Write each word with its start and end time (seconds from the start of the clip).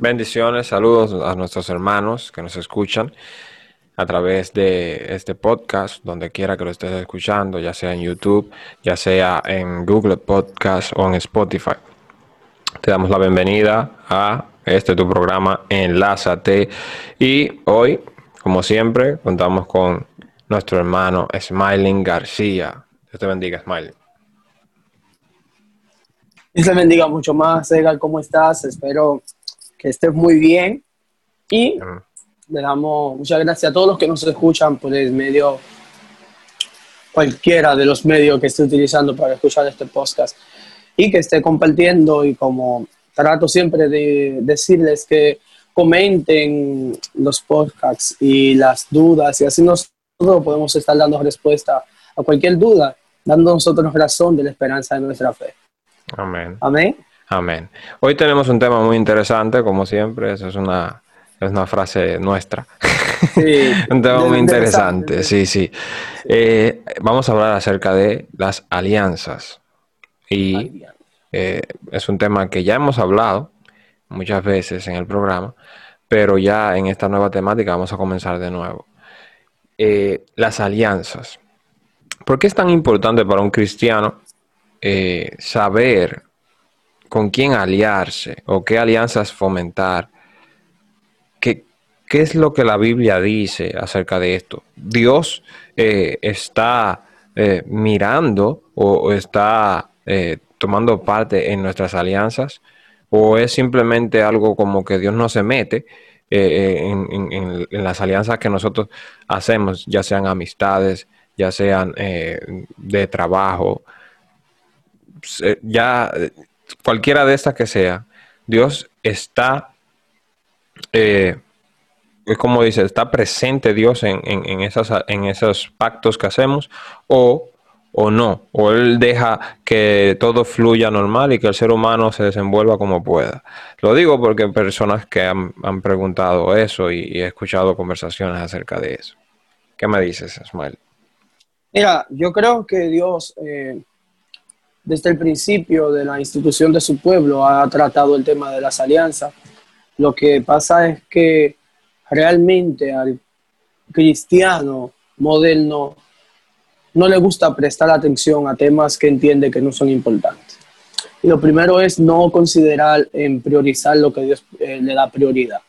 Bendiciones, 0.00 0.68
saludos 0.68 1.12
a 1.12 1.34
nuestros 1.34 1.68
hermanos 1.68 2.32
que 2.32 2.40
nos 2.40 2.56
escuchan 2.56 3.12
a 3.96 4.06
través 4.06 4.50
de 4.54 5.14
este 5.14 5.34
podcast, 5.34 6.02
donde 6.02 6.30
quiera 6.30 6.56
que 6.56 6.64
lo 6.64 6.70
estés 6.70 6.90
escuchando, 6.92 7.58
ya 7.58 7.74
sea 7.74 7.92
en 7.92 8.00
YouTube, 8.00 8.50
ya 8.82 8.96
sea 8.96 9.42
en 9.44 9.84
Google 9.84 10.16
Podcast 10.16 10.94
o 10.96 11.06
en 11.06 11.16
Spotify. 11.16 11.72
Te 12.80 12.92
damos 12.92 13.10
la 13.10 13.18
bienvenida 13.18 13.90
a 14.08 14.46
este 14.64 14.96
tu 14.96 15.06
programa 15.06 15.66
Enlázate 15.68 16.70
y 17.18 17.60
hoy, 17.66 18.00
como 18.42 18.62
siempre, 18.62 19.18
contamos 19.18 19.66
con 19.66 20.06
nuestro 20.48 20.78
hermano 20.78 21.28
Smiling 21.38 22.02
García. 22.02 22.86
Dios 23.02 23.20
te 23.20 23.26
bendiga, 23.26 23.60
Smiling. 23.60 23.92
Dios 26.54 26.66
te 26.66 26.74
bendiga 26.74 27.06
mucho 27.06 27.34
más, 27.34 27.70
Edgar, 27.70 27.98
¿cómo 27.98 28.18
estás? 28.18 28.64
Espero 28.64 29.22
que 29.80 29.88
estés 29.88 30.12
muy 30.12 30.38
bien. 30.38 30.84
Y 31.50 31.78
le 32.48 32.60
damos 32.60 33.18
muchas 33.18 33.40
gracias 33.40 33.70
a 33.70 33.72
todos 33.72 33.88
los 33.88 33.98
que 33.98 34.06
nos 34.06 34.22
escuchan 34.22 34.76
por 34.76 34.94
el 34.94 35.10
medio, 35.12 35.58
cualquiera 37.12 37.74
de 37.74 37.86
los 37.86 38.04
medios 38.04 38.38
que 38.40 38.46
esté 38.48 38.64
utilizando 38.64 39.16
para 39.16 39.34
escuchar 39.34 39.66
este 39.66 39.86
podcast 39.86 40.36
y 40.96 41.10
que 41.10 41.18
esté 41.18 41.40
compartiendo 41.40 42.24
y 42.24 42.34
como 42.34 42.86
trato 43.14 43.48
siempre 43.48 43.88
de 43.88 44.38
decirles 44.42 45.06
que 45.08 45.40
comenten 45.72 46.92
los 47.14 47.40
podcasts 47.40 48.16
y 48.20 48.54
las 48.54 48.86
dudas 48.90 49.40
y 49.40 49.46
así 49.46 49.62
nosotros 49.62 50.44
podemos 50.44 50.74
estar 50.76 50.96
dando 50.96 51.22
respuesta 51.22 51.82
a 52.16 52.22
cualquier 52.22 52.58
duda, 52.58 52.96
dando 53.24 53.54
nosotros 53.54 53.92
razón 53.92 54.36
de 54.36 54.44
la 54.44 54.50
esperanza 54.50 54.96
de 54.96 55.00
nuestra 55.00 55.32
fe. 55.32 55.54
Amén. 56.16 56.56
Amén. 56.60 56.96
Amén. 57.32 57.70
Hoy 58.00 58.16
tenemos 58.16 58.48
un 58.48 58.58
tema 58.58 58.80
muy 58.80 58.96
interesante, 58.96 59.62
como 59.62 59.86
siempre, 59.86 60.32
eso 60.32 60.48
es 60.48 60.56
una, 60.56 61.00
es 61.38 61.48
una 61.48 61.64
frase 61.64 62.18
nuestra. 62.18 62.66
Sí, 63.34 63.70
un 63.90 64.02
tema 64.02 64.24
muy 64.24 64.38
interesante, 64.38 65.22
sí, 65.22 65.46
sí. 65.46 65.70
Eh, 66.24 66.82
vamos 67.00 67.28
a 67.28 67.32
hablar 67.32 67.52
acerca 67.52 67.94
de 67.94 68.26
las 68.36 68.66
alianzas. 68.68 69.60
Y 70.28 70.82
eh, 71.30 71.62
es 71.92 72.08
un 72.08 72.18
tema 72.18 72.50
que 72.50 72.64
ya 72.64 72.74
hemos 72.74 72.98
hablado 72.98 73.52
muchas 74.08 74.42
veces 74.42 74.88
en 74.88 74.96
el 74.96 75.06
programa, 75.06 75.54
pero 76.08 76.36
ya 76.36 76.76
en 76.76 76.88
esta 76.88 77.08
nueva 77.08 77.30
temática 77.30 77.70
vamos 77.70 77.92
a 77.92 77.96
comenzar 77.96 78.40
de 78.40 78.50
nuevo. 78.50 78.86
Eh, 79.78 80.24
las 80.34 80.58
alianzas. 80.58 81.38
¿Por 82.26 82.40
qué 82.40 82.48
es 82.48 82.56
tan 82.56 82.70
importante 82.70 83.24
para 83.24 83.40
un 83.40 83.52
cristiano 83.52 84.20
saber 85.38 86.24
con 87.10 87.30
quién 87.30 87.52
aliarse 87.52 88.42
o 88.46 88.64
qué 88.64 88.78
alianzas 88.78 89.32
fomentar. 89.32 90.08
¿Qué, 91.40 91.64
qué 92.08 92.22
es 92.22 92.36
lo 92.36 92.54
que 92.54 92.64
la 92.64 92.76
Biblia 92.76 93.20
dice 93.20 93.74
acerca 93.76 94.20
de 94.20 94.36
esto? 94.36 94.62
Dios 94.76 95.42
eh, 95.76 96.18
está 96.22 97.02
eh, 97.34 97.64
mirando 97.66 98.62
o, 98.76 99.12
está 99.12 99.90
eh, 100.06 100.38
tomando 100.56 101.02
parte 101.02 101.52
en 101.52 101.62
nuestras 101.62 101.94
alianzas 101.94 102.62
o 103.10 103.36
es 103.36 103.52
simplemente 103.52 104.22
algo 104.22 104.54
como 104.54 104.84
que 104.84 104.98
Dios 105.00 105.12
no 105.12 105.28
se 105.28 105.42
mete 105.42 105.86
en, 106.30 107.66
las 107.72 108.00
alianzas 108.00 108.38
que 108.38 108.48
nosotros 108.48 108.86
hacemos, 109.26 109.84
ya 109.86 110.04
sean 110.04 110.28
amistades, 110.28 111.08
ya 111.36 111.50
sean 111.50 111.92
de 111.92 113.06
trabajo. 113.08 113.82
Ya 115.62 116.12
cualquiera 116.82 117.24
de 117.24 117.34
estas 117.34 117.54
que 117.54 117.66
sea, 117.66 118.06
Dios 118.46 118.90
está, 119.02 119.70
eh, 120.92 121.38
como 122.38 122.62
dice, 122.62 122.82
está 122.82 123.10
presente 123.10 123.74
Dios 123.74 124.02
en, 124.02 124.60
esas, 124.60 125.04
en 125.08 125.24
esos 125.24 125.72
pactos 125.76 126.18
que 126.18 126.26
hacemos 126.26 126.70
o, 127.06 127.50
o 127.92 128.10
no, 128.10 128.48
o 128.52 128.72
Él 128.72 128.98
deja 128.98 129.58
que 129.64 130.16
todo 130.18 130.44
fluya 130.44 130.90
normal 130.90 131.32
y 131.32 131.38
que 131.38 131.48
el 131.48 131.54
ser 131.54 131.70
humano 131.70 132.12
se 132.12 132.24
desenvuelva 132.24 132.78
como 132.78 133.02
pueda. 133.02 133.42
Lo 133.80 133.94
digo 133.94 134.20
porque 134.20 134.48
personas 134.48 135.06
que 135.06 135.22
han, 135.22 135.82
preguntado 135.82 136.56
eso 136.56 136.90
y, 136.90 137.20
he 137.20 137.26
escuchado 137.26 137.76
conversaciones 137.76 138.40
acerca 138.40 138.78
de 138.78 138.94
eso. 138.94 139.16
¿Qué 139.76 139.88
me 139.88 140.00
dices, 140.00 140.40
Ismael? 140.44 140.78
Mira, 141.72 142.06
yo 142.10 142.32
creo 142.32 142.66
que 142.66 142.88
Dios... 142.88 143.34
Eh, 143.44 143.82
desde 144.82 145.10
el 145.10 145.18
principio 145.18 145.90
de 145.90 146.04
la 146.04 146.18
institución 146.18 146.72
de 146.72 146.80
su 146.80 146.98
pueblo 146.98 147.46
ha 147.46 147.68
tratado 147.68 148.16
el 148.16 148.24
tema 148.24 148.50
de 148.50 148.60
las 148.60 148.80
alianzas. 148.80 149.32
Lo 149.98 150.14
que 150.14 150.40
pasa 150.40 150.88
es 150.88 151.02
que 151.08 151.56
realmente 152.10 152.92
al 152.92 153.18
cristiano 153.92 154.92
moderno 155.18 155.96
no 156.94 157.08
le 157.08 157.18
gusta 157.18 157.54
prestar 157.54 157.90
atención 157.90 158.48
a 158.48 158.56
temas 158.56 158.98
que 158.98 159.08
entiende 159.08 159.50
que 159.50 159.60
no 159.60 159.70
son 159.70 159.88
importantes. 159.88 160.58
Y 161.22 161.28
lo 161.28 161.40
primero 161.40 161.80
es 161.80 162.00
no 162.00 162.30
considerar 162.30 163.06
en 163.12 163.42
priorizar 163.42 163.96
lo 163.96 164.12
que 164.12 164.22
Dios 164.22 164.44
eh, 164.58 164.80
le 164.80 164.94
da 164.94 165.10
prioridad. 165.10 165.60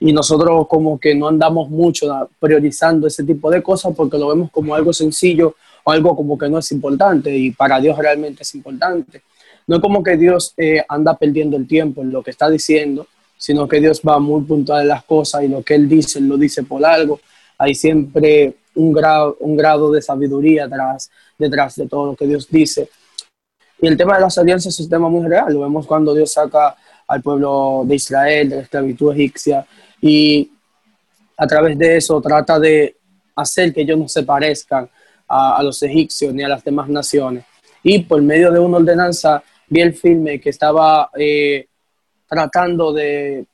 Y 0.00 0.14
nosotros 0.14 0.66
como 0.66 0.98
que 0.98 1.14
no 1.14 1.28
andamos 1.28 1.68
mucho 1.68 2.30
priorizando 2.40 3.06
ese 3.06 3.22
tipo 3.22 3.50
de 3.50 3.62
cosas 3.62 3.92
porque 3.94 4.16
lo 4.16 4.28
vemos 4.28 4.50
como 4.50 4.74
algo 4.74 4.94
sencillo 4.94 5.56
algo 5.90 6.14
como 6.16 6.36
que 6.36 6.48
no 6.48 6.58
es 6.58 6.70
importante 6.72 7.36
y 7.36 7.50
para 7.50 7.80
Dios 7.80 7.96
realmente 7.98 8.42
es 8.42 8.54
importante. 8.54 9.22
No 9.66 9.76
es 9.76 9.82
como 9.82 10.02
que 10.02 10.16
Dios 10.16 10.54
eh, 10.56 10.82
anda 10.88 11.16
perdiendo 11.16 11.56
el 11.56 11.66
tiempo 11.66 12.02
en 12.02 12.10
lo 12.10 12.22
que 12.22 12.30
está 12.30 12.48
diciendo, 12.48 13.06
sino 13.36 13.68
que 13.68 13.80
Dios 13.80 14.00
va 14.06 14.18
muy 14.18 14.42
puntual 14.42 14.82
en 14.82 14.88
las 14.88 15.04
cosas 15.04 15.44
y 15.44 15.48
lo 15.48 15.62
que 15.62 15.74
Él 15.74 15.88
dice, 15.88 16.20
lo 16.20 16.36
dice 16.36 16.62
por 16.62 16.84
algo. 16.84 17.20
Hay 17.58 17.74
siempre 17.74 18.54
un 18.74 18.92
grado, 18.92 19.36
un 19.40 19.56
grado 19.56 19.90
de 19.92 20.00
sabiduría 20.00 20.66
detrás, 20.66 21.10
detrás 21.36 21.76
de 21.76 21.86
todo 21.86 22.06
lo 22.06 22.16
que 22.16 22.26
Dios 22.26 22.48
dice. 22.48 22.88
Y 23.80 23.86
el 23.86 23.96
tema 23.96 24.16
de 24.16 24.22
las 24.22 24.38
alianzas 24.38 24.74
es 24.74 24.80
un 24.80 24.90
tema 24.90 25.08
muy 25.08 25.26
real. 25.28 25.52
Lo 25.52 25.60
vemos 25.60 25.86
cuando 25.86 26.14
Dios 26.14 26.32
saca 26.32 26.76
al 27.06 27.22
pueblo 27.22 27.82
de 27.86 27.94
Israel 27.94 28.48
de 28.48 28.56
la 28.56 28.62
esclavitud 28.62 29.12
egipcia 29.12 29.66
y 30.00 30.50
a 31.36 31.46
través 31.46 31.78
de 31.78 31.96
eso 31.96 32.20
trata 32.20 32.58
de 32.58 32.96
hacer 33.36 33.72
que 33.72 33.82
ellos 33.82 33.98
no 33.98 34.08
se 34.08 34.24
parezcan 34.24 34.88
a, 35.28 35.62
los 35.62 35.82
egipcios 35.82 36.32
ni 36.32 36.42
a 36.42 36.48
las 36.48 36.64
demás 36.64 36.88
naciones. 36.88 37.44
Y 37.82 38.00
por 38.00 38.20
medio 38.22 38.50
de 38.50 38.58
una 38.58 38.78
ordenanza 38.78 39.42
vi 39.68 39.80
el 39.80 39.94
filme 39.94 40.40
que 40.40 40.50
estaba 40.50 41.10
eh, 41.16 41.66
tratando 42.26 42.92
de 42.92 43.46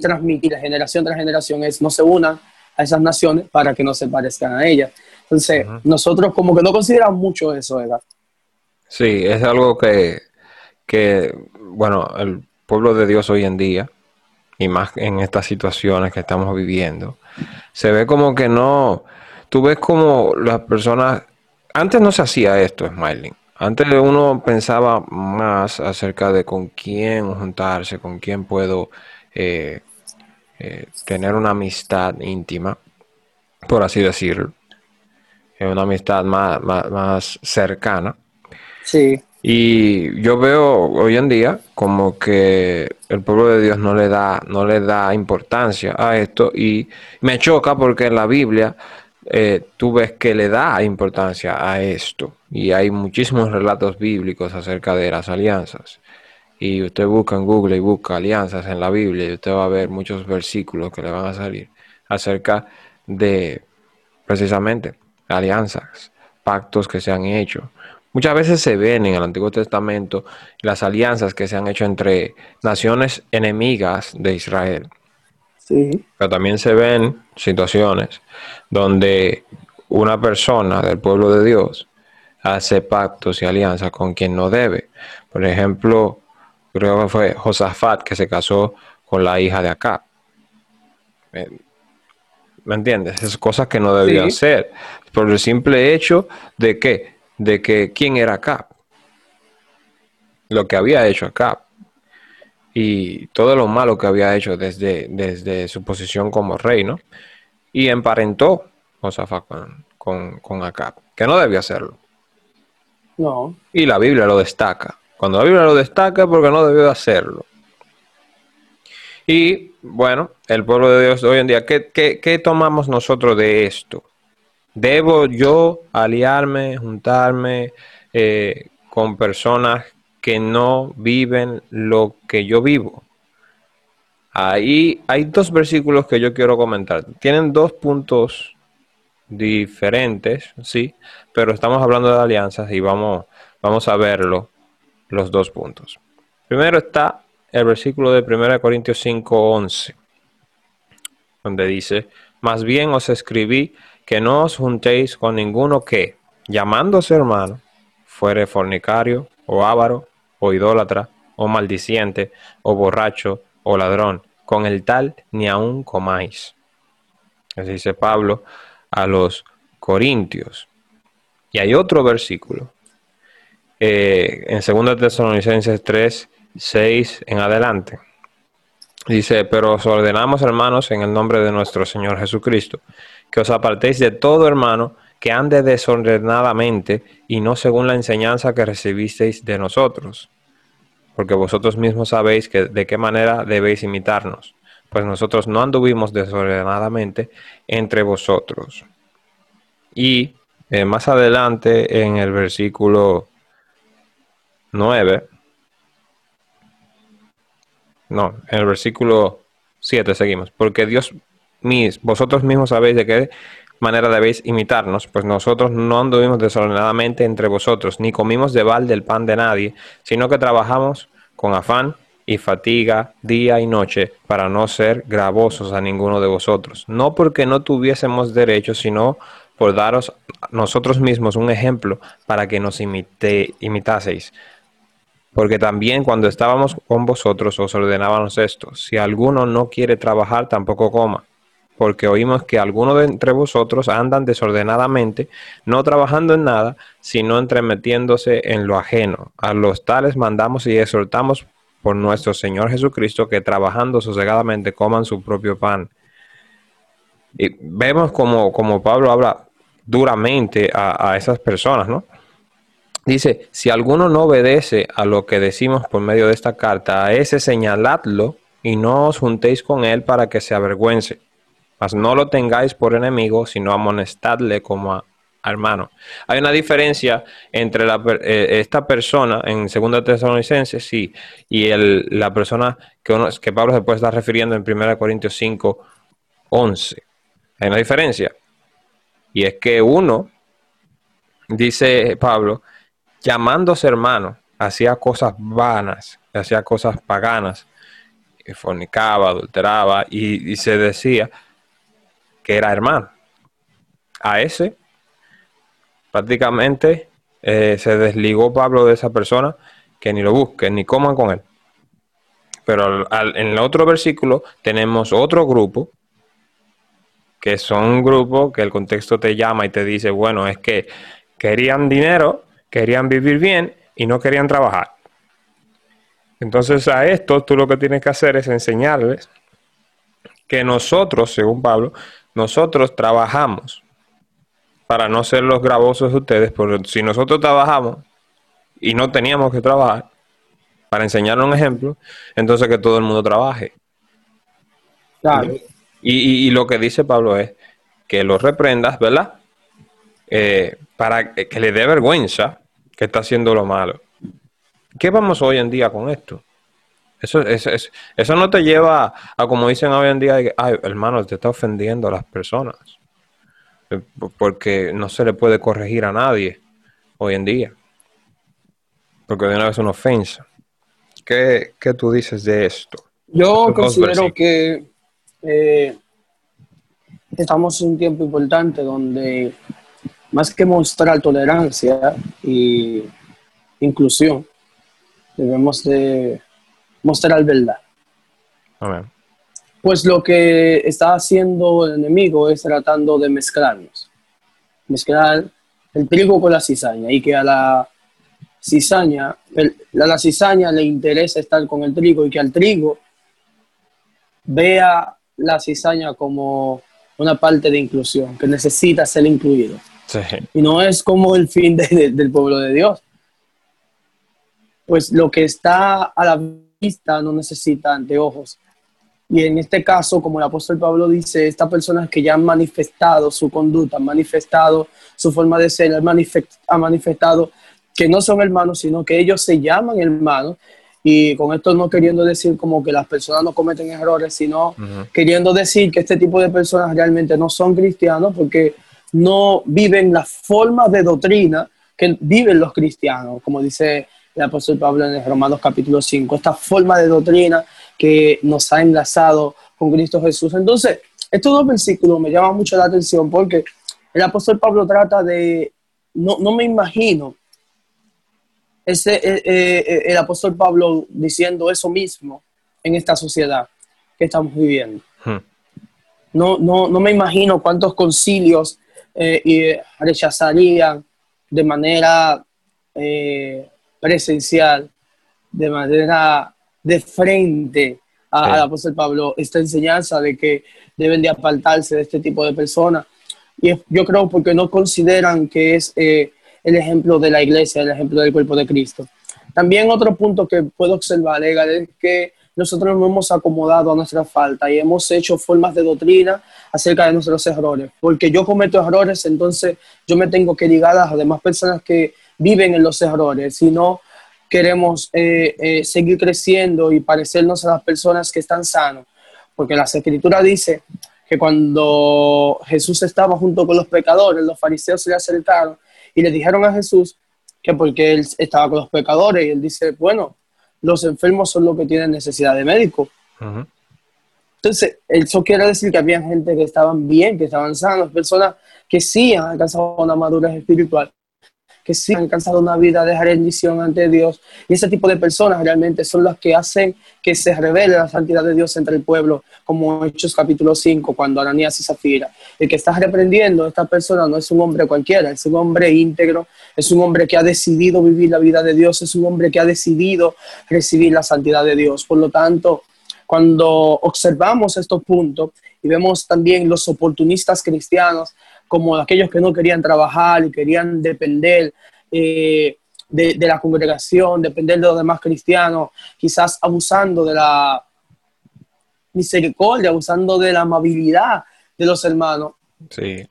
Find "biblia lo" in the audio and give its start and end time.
113.98-114.38, 115.44-115.74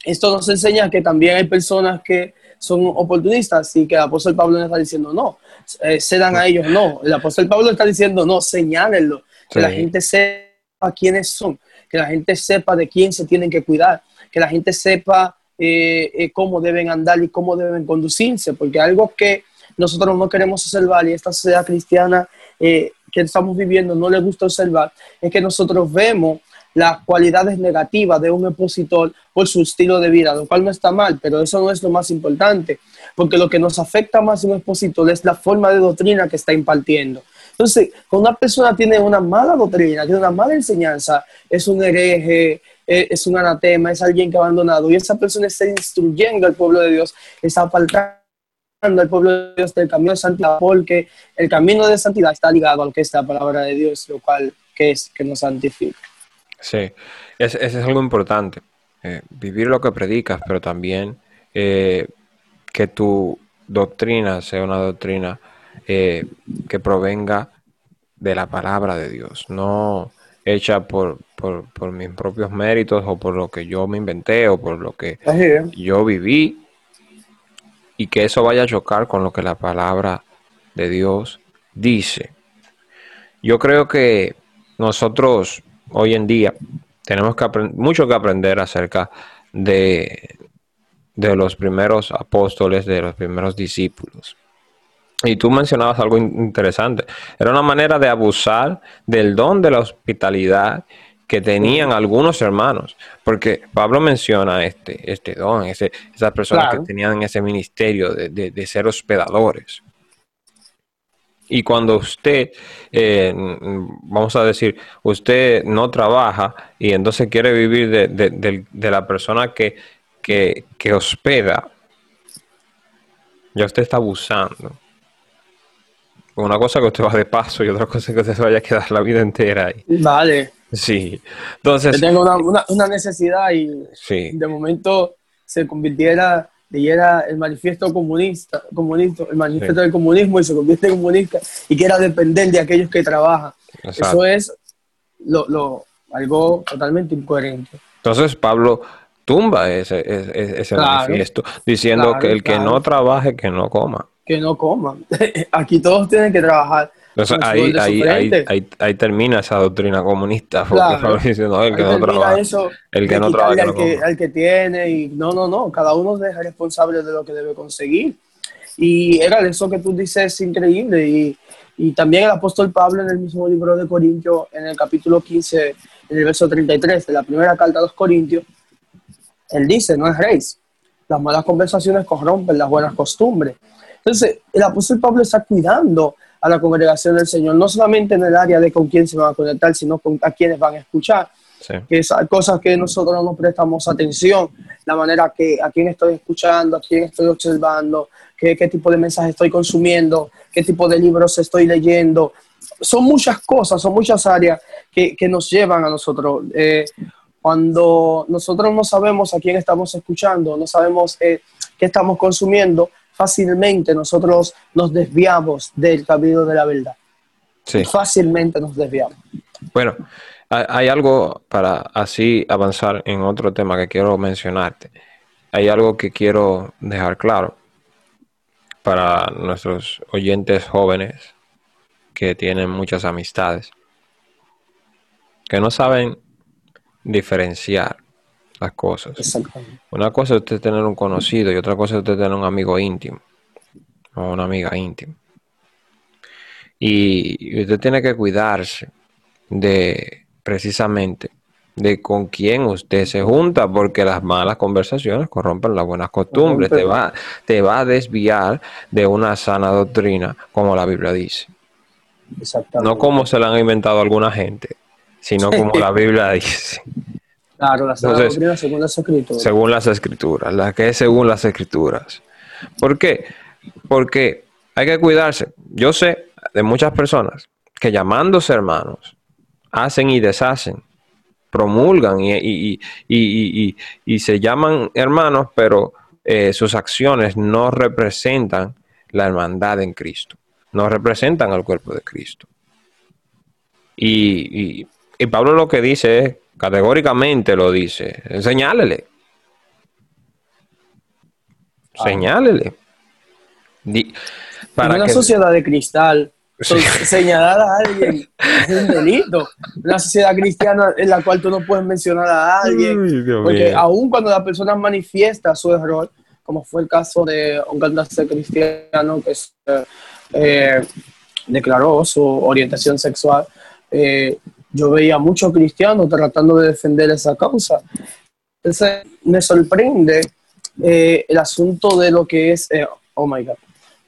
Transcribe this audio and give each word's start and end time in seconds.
Esto 0.06 0.32
nos 0.32 0.48
enseña 0.48 0.90
que 0.90 1.02
también 1.02 1.36
hay 1.36 1.44
personas 1.44 2.02
que 2.02 2.36
son 2.58 2.80
oportunistas 2.86 3.76
y 3.76 3.86
que 3.86 3.96
el 3.96 4.02
apóstol 4.04 4.38
Pablo 4.38 4.60
no 4.60 4.64
está 4.64 4.78
diciendo 4.78 5.12
no, 5.12 5.40
eh, 5.82 6.00
cedan 6.00 6.38
a 6.38 6.46
ellos, 6.46 6.68
no. 6.68 7.02
El 7.04 7.12
apóstol 7.12 7.50
Pablo 7.50 7.70
está 7.70 7.84
diciendo 7.84 8.26
no, 8.26 8.40
señálenlo, 8.40 9.24
que 9.50 9.60
la 9.60 9.70
gente 9.70 10.00
sepa 10.00 10.94
quiénes 10.98 11.32
son, 11.32 11.60
que 11.90 11.98
la 11.98 12.06
gente 12.06 12.34
sepa 12.38 12.78
de 12.78 12.88
quién 12.88 13.12
se 13.12 13.26
tienen 13.26 13.50
que 13.50 13.62
cuidar, 13.62 14.02
que 14.34 14.40
la 14.40 14.48
gente 14.48 14.74
sepa 14.74 15.38
eh, 15.60 16.12
eh, 16.16 16.32
cómo 16.32 16.60
deben 16.60 16.90
andar 16.90 17.24
y 17.24 17.30
cómo 17.30 17.56
deben 17.56 17.86
conducirse, 17.86 18.56
porque 18.56 18.80
algo 18.80 19.14
que 19.16 19.44
nosotros 19.78 20.18
no 20.18 20.28
queremos 20.28 20.66
observar 20.66 21.08
y 21.08 21.14
esta 21.14 21.32
sociedad 21.32 21.64
cristiana 21.64 22.28
eh, 22.60 22.92
que 23.12 23.22
estamos 23.22 23.56
viviendo 23.56 23.94
no 23.94 24.10
le 24.10 24.20
gusta 24.20 24.46
observar, 24.46 24.92
es 25.22 25.32
que 25.32 25.40
nosotros 25.40 25.94
vemos 25.94 26.40
las 26.74 27.04
cualidades 27.06 27.60
negativas 27.60 28.20
de 28.20 28.32
un 28.32 28.48
expositor 28.48 29.14
por 29.32 29.48
su 29.48 29.62
estilo 29.62 30.00
de 30.00 30.10
vida, 30.10 30.34
lo 30.34 30.48
cual 30.48 30.64
no 30.64 30.72
está 30.72 30.92
mal, 30.92 31.20
pero 31.22 31.40
eso 31.44 31.62
no 31.62 31.70
es 31.70 31.84
lo 31.84 31.92
más 31.92 32.10
importante, 32.10 32.80
porque 33.16 33.38
lo 33.38 33.48
que 33.48 33.60
nos 33.60 33.78
afecta 33.78 34.22
más 34.22 34.44
a 34.44 34.48
un 34.48 34.56
expositor 34.56 35.08
es 35.12 35.24
la 35.24 35.36
forma 35.36 35.70
de 35.70 35.78
doctrina 35.78 36.28
que 36.28 36.38
está 36.38 36.52
impartiendo. 36.52 37.22
Entonces, 37.52 37.92
cuando 38.10 38.30
una 38.30 38.38
persona 38.38 38.76
tiene 38.76 38.98
una 38.98 39.20
mala 39.20 39.56
doctrina, 39.56 40.04
tiene 40.04 40.18
una 40.18 40.32
mala 40.32 40.56
enseñanza, 40.56 41.24
es 41.48 41.68
un 41.68 41.84
hereje, 41.84 42.64
es 42.86 43.28
un 43.28 43.38
anatema, 43.38 43.92
es 43.92 44.02
alguien 44.02 44.30
que 44.30 44.38
ha 44.38 44.42
abandonado, 44.42 44.90
y 44.90 44.96
esa 44.96 45.16
persona 45.16 45.48
está 45.48 45.66
instruyendo 45.66 46.48
al 46.48 46.54
pueblo 46.54 46.80
de 46.80 46.92
Dios, 46.92 47.14
está 47.42 47.62
apartando 47.62 48.24
al 48.82 49.10
pueblo 49.10 49.32
de 49.32 49.56
Dios 49.56 49.74
del 49.74 49.88
camino 49.88 50.12
de 50.12 50.18
santidad, 50.18 50.58
porque 50.60 51.08
el 51.36 51.50
camino 51.50 51.88
de 51.88 51.98
santidad 51.98 52.32
está 52.32 52.52
ligado 52.52 52.82
a 52.82 52.86
lo 52.86 52.92
que 52.92 53.02
es 53.02 53.14
la 53.14 53.24
palabra 53.24 53.62
de 53.62 53.76
Dios, 53.76 54.08
lo 54.10 54.20
cual 54.20 54.54
que 54.76 54.92
es 54.92 55.10
que 55.14 55.24
nos 55.24 55.40
santifica. 55.40 56.00
Sí, 56.60 56.92
ese 57.38 57.66
es 57.66 57.76
algo 57.76 58.02
importante, 58.02 58.62
eh, 59.04 59.22
vivir 59.30 59.68
lo 59.68 59.82
que 59.82 59.92
predicas, 59.92 60.42
pero 60.46 60.62
también 60.62 61.18
eh, 61.54 62.08
que 62.72 62.88
tu 62.88 63.38
doctrina 63.68 64.42
sea 64.42 64.64
una 64.64 64.78
doctrina 64.78 65.40
eh, 65.88 66.26
que 66.70 66.80
provenga 66.80 67.50
de 68.16 68.36
la 68.36 68.48
palabra 68.48 68.96
de 68.96 69.10
Dios, 69.10 69.46
no 69.50 70.12
hecha 70.46 70.88
por, 70.88 71.20
por, 71.36 71.92
mis 71.92 72.10
propios 72.10 72.52
méritos 72.52 73.04
o 73.06 73.18
por 73.18 73.36
lo 73.36 73.50
que 73.50 73.66
yo 73.66 73.88
me 73.88 73.98
inventé 73.98 74.48
o 74.50 74.60
por 74.60 74.80
lo 74.80 74.94
que 74.94 75.20
yo 75.76 76.04
viví 76.04 76.66
y 77.98 78.08
que 78.08 78.26
eso 78.26 78.44
vaya 78.44 78.64
a 78.64 78.68
chocar 78.68 79.08
con 79.08 79.24
lo 79.24 79.32
que 79.32 79.42
la 79.42 79.56
palabra 79.56 80.24
de 80.76 80.90
Dios 80.90 81.40
dice. 81.74 82.32
Yo 83.42 83.60
creo 83.60 83.88
que 83.88 84.36
nosotros 84.78 85.64
hoy 85.92 86.16
en 86.16 86.28
día 86.28 86.54
tenemos 87.06 87.36
que 87.36 87.48
mucho 87.74 88.08
que 88.08 88.14
aprender 88.14 88.60
acerca 88.60 89.10
de, 89.52 90.38
de 91.16 91.36
los 91.36 91.56
primeros 91.56 92.12
apóstoles, 92.12 92.86
de 92.86 93.02
los 93.02 93.16
primeros 93.16 93.56
discípulos. 93.56 94.36
Y 95.24 95.38
tú 95.38 95.50
mencionabas 95.50 96.00
algo 96.00 96.18
interesante. 96.18 97.06
Era 97.40 97.52
una 97.52 97.62
manera 97.62 97.98
de 97.98 98.10
abusar 98.10 98.82
del 99.06 99.36
don 99.36 99.62
de 99.62 99.72
la 99.72 99.80
hospitalidad 99.80 100.84
que 101.26 101.40
tenían 101.40 101.94
algunos 101.94 102.42
hermanos. 102.42 102.98
Porque 103.24 103.62
Pablo 103.74 104.02
menciona 104.02 104.66
este, 104.66 105.12
este 105.12 105.34
don, 105.34 105.64
ese, 105.64 105.92
esas 106.14 106.32
personas 106.34 106.76
que 106.76 106.80
tenían 106.82 107.24
ese 107.24 107.42
ministerio 107.42 108.14
de, 108.14 108.68
ser 108.68 108.86
hospedadores. 108.86 109.82
Y 111.48 111.64
cuando 111.64 111.98
usted, 111.98 112.52
eh, 112.92 113.34
vamos 113.36 114.36
a 114.36 114.44
decir, 114.44 114.78
usted 115.04 115.64
no 115.64 115.90
trabaja 115.90 116.54
y 116.80 116.92
entonces 116.92 117.30
quiere 117.30 117.54
vivir 117.54 117.90
de, 117.90 118.92
la 118.92 119.08
persona 119.08 119.54
que, 119.54 119.78
que, 120.22 120.66
que 120.78 120.94
hospeda, 120.94 121.70
ya 123.56 123.66
usted 123.66 123.84
está 123.84 123.98
abusando. 123.98 124.83
Una 126.36 126.58
cosa 126.58 126.80
que 126.80 126.88
usted 126.88 127.04
va 127.04 127.14
de 127.14 127.26
paso 127.26 127.64
y 127.64 127.70
otra 127.70 127.86
cosa 127.86 128.14
que 128.14 128.20
usted 128.20 128.34
se 128.34 128.42
vaya 128.42 128.58
a 128.58 128.62
quedar 128.62 128.92
la 128.92 129.02
vida 129.02 129.22
entera 129.22 129.68
ahí. 129.68 129.84
Vale. 130.00 130.52
Sí. 130.72 131.22
Entonces. 131.58 132.00
Yo 132.00 132.08
tengo 132.08 132.22
una, 132.70 132.88
necesidad 132.88 133.52
y 133.52 133.88
de 134.38 134.48
momento 134.48 135.16
se 135.46 135.68
convirtiera, 135.68 136.50
leyera 136.70 137.22
el 137.22 137.38
manifiesto 137.38 137.94
comunista, 137.94 138.64
comunista 138.74 139.26
el 139.30 139.38
manifiesto 139.38 139.82
del 139.82 139.92
comunismo 139.92 140.40
y 140.40 140.44
se 140.44 140.56
convierte 140.56 140.88
en 140.88 140.96
comunista 140.96 141.40
y 141.70 141.78
quiera 141.78 142.00
depender 142.00 142.50
de 142.50 142.60
aquellos 142.60 142.90
que 142.90 143.04
trabajan. 143.04 143.52
Eso 143.84 144.26
es 144.26 144.52
lo, 145.26 145.86
algo 146.12 146.64
totalmente 146.68 147.14
incoherente. 147.14 147.78
Entonces 147.98 148.36
Pablo 148.36 148.82
tumba 149.24 149.72
ese, 149.72 150.04
ese, 150.60 150.76
manifiesto 150.76 151.44
diciendo 151.66 152.18
que 152.20 152.32
el 152.32 152.42
que 152.42 152.58
no 152.58 152.82
trabaje, 152.82 153.36
que 153.36 153.52
no 153.52 153.70
coma 153.70 154.08
que 154.26 154.40
no 154.40 154.58
coman. 154.58 155.06
Aquí 155.52 155.80
todos 155.80 156.10
tienen 156.10 156.32
que 156.32 156.42
trabajar. 156.42 156.92
ahí, 157.42 157.74
ahí, 157.78 158.68
ahí, 158.80 158.94
termina 158.96 159.40
esa 159.40 159.58
doctrina 159.58 160.04
comunista. 160.04 160.66
Porque 160.66 161.30
diciendo, 161.30 161.64
el 161.64 161.76
que 161.76 161.84
no 161.84 162.00
trabaja. 162.00 162.36
el 162.92 163.10
que 163.10 163.20
no 163.20 163.32
trabaja. 163.32 163.64
Al, 163.64 163.74
que, 163.74 164.00
al 164.04 164.18
que 164.18 164.30
tiene, 164.30 164.90
y 164.90 165.08
no, 165.10 165.32
no, 165.32 165.48
no. 165.48 165.72
Cada 165.72 165.94
uno 165.94 166.24
es 166.24 166.36
responsable 166.36 167.04
de 167.04 167.12
lo 167.12 167.24
que 167.24 167.34
debe 167.34 167.54
conseguir. 167.54 168.16
Y 168.78 169.22
era 169.22 169.40
eso 169.40 169.70
que 169.70 169.80
tú 169.80 169.94
dices 169.94 170.40
increíble. 170.42 171.08
Y, 171.08 171.38
y 171.78 171.92
también 171.92 172.26
el 172.26 172.32
apóstol 172.32 172.72
Pablo 172.72 173.04
en 173.04 173.10
el 173.10 173.20
mismo 173.20 173.48
libro 173.48 173.76
de 173.76 173.88
Corintios, 173.88 174.48
en 174.52 174.68
el 174.68 174.78
capítulo 174.78 175.22
15, 175.22 175.76
en 176.10 176.18
el 176.18 176.26
verso 176.26 176.48
33 176.48 177.06
de 177.06 177.14
la 177.14 177.24
primera 177.24 177.56
carta 177.56 177.80
a 177.80 177.82
los 177.84 177.94
Corintios, 177.94 178.44
él 179.50 179.68
dice, 179.68 179.98
no 179.98 180.08
es 180.08 180.18
rey. 180.18 180.40
Las 181.08 181.22
malas 181.22 181.44
conversaciones 181.44 182.06
corrompen 182.06 182.58
las 182.58 182.70
buenas 182.70 182.94
costumbres. 182.94 183.56
Entonces, 184.04 184.40
el 184.52 184.64
apóstol 184.64 185.00
Pablo 185.00 185.22
está 185.22 185.44
cuidando 185.44 186.16
a 186.42 186.50
la 186.50 186.60
congregación 186.60 187.16
del 187.16 187.26
Señor, 187.26 187.56
no 187.56 187.70
solamente 187.70 188.16
en 188.16 188.24
el 188.24 188.36
área 188.36 188.60
de 188.60 188.72
con 188.72 188.88
quién 188.88 189.08
se 189.08 189.16
van 189.16 189.32
a 189.32 189.34
conectar, 189.34 189.74
sino 189.74 189.98
con 189.98 190.20
a 190.22 190.32
quienes 190.32 190.60
van 190.60 190.76
a 190.76 190.80
escuchar. 190.80 191.30
Que 191.88 192.00
esas 192.00 192.28
cosas 192.28 192.60
que 192.60 192.76
nosotros 192.76 193.16
no 193.16 193.24
nos 193.24 193.38
prestamos 193.38 193.88
atención, 193.88 194.50
la 194.86 194.98
manera 194.98 195.34
que 195.34 195.58
a 195.64 195.72
quién 195.72 195.88
estoy 195.88 196.16
escuchando, 196.16 196.76
a 196.76 196.82
quién 196.82 197.06
estoy 197.06 197.28
observando, 197.28 198.10
qué, 198.38 198.58
qué 198.58 198.68
tipo 198.68 198.92
de 198.92 198.98
mensajes 198.98 199.30
estoy 199.30 199.50
consumiendo, 199.50 200.30
qué 200.52 200.62
tipo 200.62 200.90
de 200.90 201.00
libros 201.00 201.38
estoy 201.38 201.66
leyendo. 201.66 202.34
Son 202.82 203.06
muchas 203.06 203.40
cosas, 203.40 203.82
son 203.82 203.94
muchas 203.94 204.26
áreas 204.26 204.60
que, 204.92 205.16
que 205.16 205.30
nos 205.30 205.50
llevan 205.50 205.86
a 205.86 205.90
nosotros. 205.90 206.44
Eh, 206.54 206.84
cuando 207.42 208.26
nosotros 208.28 208.74
no 208.74 208.84
sabemos 208.84 209.34
a 209.34 209.40
quién 209.40 209.56
estamos 209.56 209.96
escuchando, 209.96 210.58
no 210.58 210.68
sabemos 210.68 211.18
eh, 211.22 211.42
qué 211.78 211.86
estamos 211.86 212.18
consumiendo, 212.18 212.90
fácilmente 213.14 213.94
nosotros 213.94 214.54
nos 214.74 214.92
desviamos 214.92 215.72
del 215.76 216.06
camino 216.06 216.46
de 216.46 216.56
la 216.56 216.66
verdad. 216.66 216.96
Sí. 217.64 217.86
Fácilmente 217.86 218.60
nos 218.60 218.76
desviamos. 218.76 219.18
Bueno, 219.74 219.96
hay 220.50 220.88
algo 220.90 221.42
para 221.48 221.78
así 221.94 222.46
avanzar 222.50 223.02
en 223.06 223.22
otro 223.22 223.54
tema 223.54 223.78
que 223.78 223.88
quiero 223.88 224.18
mencionarte. 224.18 224.92
Hay 225.52 225.70
algo 225.70 225.96
que 225.96 226.12
quiero 226.12 226.74
dejar 226.80 227.18
claro 227.18 227.56
para 228.82 229.28
nuestros 229.28 230.04
oyentes 230.12 230.66
jóvenes 230.66 231.34
que 232.14 232.36
tienen 232.36 232.70
muchas 232.70 233.06
amistades, 233.06 233.72
que 235.48 235.60
no 235.60 235.72
saben 235.72 236.20
diferenciar 237.04 238.03
las 238.60 238.72
cosas. 238.74 239.40
Una 239.92 240.12
cosa 240.12 240.36
es 240.36 240.40
usted 240.42 240.62
tener 240.62 240.84
un 240.84 240.96
conocido 240.96 241.52
y 241.52 241.56
otra 241.56 241.76
cosa 241.76 241.96
es 241.96 242.00
usted 242.00 242.16
tener 242.16 242.34
un 242.34 242.44
amigo 242.44 242.78
íntimo 242.80 243.20
o 244.16 244.34
una 244.34 244.44
amiga 244.44 244.76
íntima. 244.76 245.14
Y 246.80 247.62
usted 247.62 247.80
tiene 247.80 248.02
que 248.02 248.16
cuidarse 248.16 248.90
de 249.50 250.26
precisamente 250.44 251.32
de 251.76 252.02
con 252.02 252.28
quién 252.28 252.64
usted 252.64 253.06
se 253.06 253.22
junta, 253.24 253.68
porque 253.68 254.06
las 254.06 254.22
malas 254.24 254.58
conversaciones 254.58 255.28
corrompen 255.30 255.76
las 255.76 255.86
buenas 255.86 256.10
costumbres, 256.10 256.70
te 256.70 256.84
va, 256.84 257.14
te 257.46 257.62
va 257.62 257.80
a 257.80 257.86
desviar 257.86 258.62
de 258.92 259.08
una 259.08 259.36
sana 259.36 259.70
doctrina, 259.70 260.36
como 260.52 260.76
la 260.76 260.86
Biblia 260.86 261.12
dice. 261.12 261.48
No 262.82 262.98
como 262.98 263.26
se 263.26 263.40
la 263.40 263.52
han 263.52 263.60
inventado 263.60 264.00
alguna 264.02 264.32
gente, 264.32 264.76
sino 265.20 265.50
como 265.50 265.72
la 265.80 265.92
Biblia 265.92 266.32
dice. 266.32 266.82
Claro, 267.64 267.88
la 267.88 267.96
según 267.96 268.82
las 268.82 268.98
escrituras. 268.98 269.42
Según 269.42 269.72
las 269.72 269.88
escrituras, 269.88 270.54
la 270.54 270.74
que 270.74 270.90
es 270.90 270.98
según 270.98 271.28
las 271.28 271.46
escrituras. 271.46 272.22
¿Por 272.78 272.98
qué? 272.98 273.26
Porque 273.88 274.44
hay 274.76 274.86
que 274.86 275.00
cuidarse. 275.00 275.54
Yo 275.70 275.94
sé 275.94 276.26
de 276.54 276.62
muchas 276.62 276.92
personas 276.92 277.48
que 277.74 277.92
llamándose 277.92 278.52
hermanos, 278.52 279.16
hacen 279.72 280.10
y 280.10 280.20
deshacen, 280.20 280.84
promulgan 281.50 282.20
y, 282.20 282.80
y, 283.08 284.20
se 284.20 284.40
llaman 284.40 284.92
hermanos, 284.94 285.48
pero 285.56 285.94
eh, 286.24 286.52
sus 286.52 286.76
acciones 286.76 287.38
no 287.38 287.72
representan 287.72 288.76
la 289.10 289.28
hermandad 289.28 289.82
en 289.82 289.94
Cristo, 289.94 290.36
no 290.74 290.90
representan 290.90 291.52
al 291.54 291.64
cuerpo 291.64 291.94
de 291.94 292.02
Cristo. 292.02 292.48
Y, 293.96 294.86
Pablo 295.32 295.54
lo 295.54 295.70
que 295.70 295.82
dice 295.82 296.20
es 296.20 296.36
categóricamente 296.64 297.58
lo 297.58 297.74
dice. 297.74 298.24
Señálele. 298.40 299.06
Ah. 302.00 302.04
Señálele. 302.06 302.74
para 304.74 304.96
una 304.96 305.10
sociedad 305.10 305.52
de 305.52 305.62
cristal, 305.62 306.32
señalar 306.62 307.60
a 307.60 307.78
alguien 307.80 308.30
es 308.38 308.82
un 308.82 308.88
delito. 308.88 309.50
Una 309.84 310.00
sociedad 310.00 310.34
cristiana 310.34 310.94
en 310.96 311.10
la 311.10 311.22
cual 311.22 311.42
tú 311.42 311.50
no 311.50 311.60
puedes 311.66 311.84
mencionar 311.84 312.28
a 312.30 312.62
alguien. 312.62 313.26
porque 313.44 313.74
aún 313.74 314.10
cuando 314.10 314.30
la 314.30 314.42
persona 314.42 314.74
manifiesta 314.74 315.54
su 315.56 315.74
error, 315.74 316.10
como 316.44 316.64
fue 316.64 316.84
el 316.84 316.88
caso 316.88 317.26
de 317.26 317.62
un 317.70 317.78
cantante 317.78 318.26
cristiano 318.26 319.22
que 319.22 319.34
eh, 320.32 320.82
declaró 321.46 322.06
su 322.06 322.24
orientación 322.24 322.98
sexual, 322.98 323.46
eh, 323.92 324.38
yo 324.74 324.90
veía 324.90 325.18
muchos 325.18 325.54
cristianos 325.54 326.10
tratando 326.10 326.58
de 326.58 326.70
defender 326.70 327.12
esa 327.12 327.36
causa. 327.36 327.82
Entonces, 328.62 329.06
me 329.24 329.42
sorprende 329.42 330.22
eh, 330.82 331.26
el 331.28 331.38
asunto 331.38 331.98
de 331.98 332.12
lo 332.12 332.26
que 332.26 332.52
es, 332.52 332.70
eh, 332.72 332.88
oh 333.14 333.28
my 333.28 333.44
God, 333.44 333.56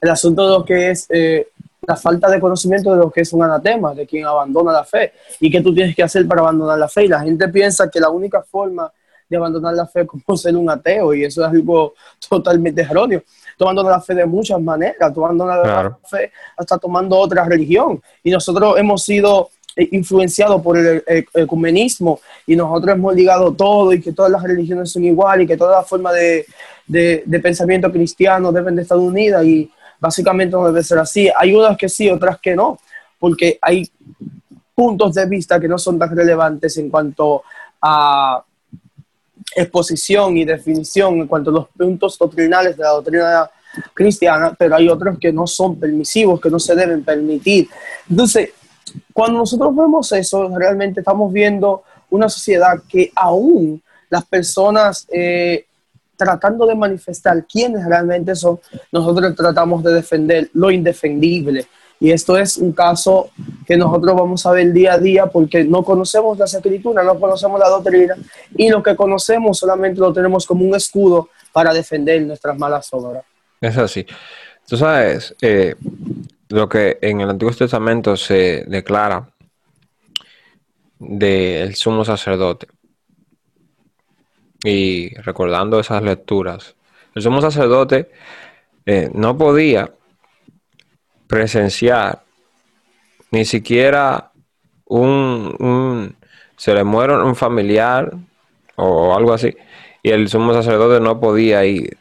el 0.02 0.10
asunto 0.10 0.44
de 0.48 0.58
lo 0.58 0.66
que 0.66 0.90
es 0.90 1.06
eh, 1.10 1.48
la 1.88 1.96
falta 1.96 2.30
de 2.30 2.40
conocimiento 2.40 2.92
de 2.92 2.98
lo 2.98 3.12
que 3.12 3.22
es 3.22 3.32
un 3.34 3.44
anatema, 3.44 3.94
de 3.94 4.08
quien 4.08 4.26
abandona 4.26 4.72
la 4.72 4.84
fe 4.84 5.14
y 5.40 5.52
qué 5.52 5.62
tú 5.62 5.74
tienes 5.74 5.96
que 5.96 6.04
hacer 6.04 6.28
para 6.28 6.42
abandonar 6.42 6.80
la 6.80 6.88
fe. 6.88 7.06
Y 7.06 7.08
la 7.08 7.22
gente 7.22 7.48
piensa 7.50 7.90
que 7.90 8.00
la 8.00 8.10
única 8.10 8.42
forma 8.42 8.92
de 9.30 9.38
abandonar 9.38 9.74
la 9.74 9.88
fe 9.88 10.02
es 10.02 10.08
como 10.08 10.24
ser 10.38 10.56
un 10.56 10.70
ateo 10.70 11.14
y 11.14 11.26
eso 11.26 11.44
es 11.44 11.52
algo 11.52 11.94
totalmente 12.28 12.82
erróneo. 12.82 13.24
Tú 13.58 13.64
abandonas 13.64 13.92
la 13.92 14.02
fe 14.02 14.16
de 14.16 14.26
muchas 14.26 14.60
maneras, 14.60 15.14
tú 15.14 15.24
abandonas 15.24 15.66
la 15.66 15.98
fe 16.10 16.32
hasta 16.58 16.78
tomando 16.78 17.18
otra 17.18 17.46
religión. 17.46 18.02
Y 18.24 18.32
nosotros 18.32 18.78
hemos 18.78 19.04
sido 19.04 19.50
influenciado 19.76 20.62
por 20.62 20.78
el, 20.78 21.04
ecumenismo 21.34 22.20
y 22.48 22.56
nosotros 22.56 22.96
hemos 22.96 23.16
ligado 23.16 23.54
todo 23.54 23.94
y 23.94 24.02
que 24.02 24.14
todas 24.14 24.32
las 24.32 24.44
religiones 24.44 24.92
son 24.92 25.04
iguales 25.04 25.46
y 25.46 25.48
que 25.48 25.58
toda 25.58 25.78
la 25.78 25.84
forma 25.84 26.14
de, 26.14 26.46
de, 26.88 27.40
pensamiento 27.42 27.92
cristiano 27.92 28.52
deben 28.52 28.76
de 28.76 28.84
estar 28.84 28.98
unidas 28.98 29.44
y 29.46 29.70
básicamente 30.00 30.56
no 30.56 30.66
debe 30.66 30.84
ser 30.84 31.00
así. 31.00 31.30
Hay 31.36 31.54
unas 31.54 31.78
que 31.78 31.90
sí, 31.90 32.10
otras 32.10 32.40
que 32.40 32.56
no, 32.56 32.80
porque 33.20 33.58
hay 33.62 33.90
puntos 34.74 35.14
de 35.14 35.26
vista 35.26 35.60
que 35.60 35.68
no 35.68 35.78
son 35.78 36.00
tan 36.00 36.16
relevantes 36.16 36.78
en 36.78 36.90
cuanto 36.90 37.44
a 37.82 38.44
exposición 39.56 40.38
y 40.38 40.46
definición, 40.46 41.16
en 41.16 41.28
cuanto 41.28 41.50
a 41.50 41.54
los 41.54 41.68
puntos 41.70 42.18
doctrinales 42.18 42.78
de 42.78 42.84
la 42.84 42.90
doctrina 42.90 43.50
cristiana, 43.94 44.56
pero 44.58 44.76
hay 44.76 44.88
otros 44.88 45.18
que 45.20 45.32
no 45.32 45.48
son 45.48 45.80
permisivos, 45.80 46.40
que 46.40 46.50
no 46.50 46.60
se 46.60 46.76
deben 46.76 47.04
permitir. 47.04 47.70
Entonces, 48.10 48.52
cuando 49.14 49.40
nosotros 49.40 49.76
vemos 49.76 50.12
eso, 50.12 50.50
realmente 50.58 51.02
estamos 51.02 51.32
viendo 51.32 51.84
una 52.10 52.30
sociedad 52.30 52.82
que 52.88 53.12
aún 53.16 53.82
las 54.10 54.26
personas 54.26 55.08
eh, 55.12 55.66
tratando 56.16 56.66
de 56.66 56.76
manifestar 56.76 57.46
quiénes 57.46 57.86
realmente 57.86 58.36
son, 58.36 58.60
nosotros 58.92 59.36
tratamos 59.36 59.84
de 59.84 59.94
defender 59.94 60.50
lo 60.54 60.72
indefendible. 60.72 61.68
Y 62.00 62.12
esto 62.12 62.38
es 62.38 62.58
un 62.58 62.74
caso 62.74 63.30
que 63.66 63.78
nosotros 63.78 64.16
vamos 64.16 64.46
a 64.46 64.52
ver 64.52 64.74
día 64.74 64.94
a 64.94 64.98
día 64.98 65.28
porque 65.28 65.64
no 65.64 65.84
conocemos 65.84 66.38
las 66.38 66.54
escrituras, 66.54 67.06
no 67.06 67.20
conocemos 67.20 67.60
la 67.60 67.70
doctrina 67.70 68.16
y 68.56 68.70
lo 68.70 68.84
que 68.84 68.96
conocemos 68.96 69.58
solamente 69.58 70.00
lo 70.02 70.12
tenemos 70.12 70.46
como 70.46 70.66
un 70.66 70.76
escudo 70.76 71.30
para 71.54 71.74
defender 71.74 72.22
nuestras 72.24 72.58
malas 72.58 72.90
obras. 72.92 73.24
Es 73.62 73.78
así. 73.78 74.06
Tú 74.68 74.76
sabes, 74.76 75.34
eh, 75.42 75.76
lo 76.50 76.70
que 76.70 76.98
en 77.02 77.22
el 77.22 77.30
Antiguo 77.30 77.54
Testamento 77.54 78.16
se 78.18 78.64
declara 78.68 79.30
del 81.00 81.76
sumo 81.76 82.06
sacerdote. 82.06 82.68
Y 84.64 85.14
recordando 85.16 85.80
esas 85.80 86.02
lecturas, 86.02 86.76
el 87.14 87.22
sumo 87.22 87.42
sacerdote 87.42 88.10
eh, 88.86 89.10
no 89.14 89.38
podía 89.38 89.92
presenciar 91.28 92.24
ni 93.32 93.46
siquiera 93.46 94.32
un, 94.86 96.16
se 96.58 96.74
le 96.74 96.84
muere 96.84 97.18
un 97.18 97.36
familiar 97.36 98.12
o 98.76 99.16
algo 99.16 99.34
así 99.34 99.56
y 100.06 100.12
el 100.12 100.30
sumo 100.30 100.54
sacerdote 100.54 101.00
no 101.04 101.20
podía 101.20 101.66
ir. 101.66 101.98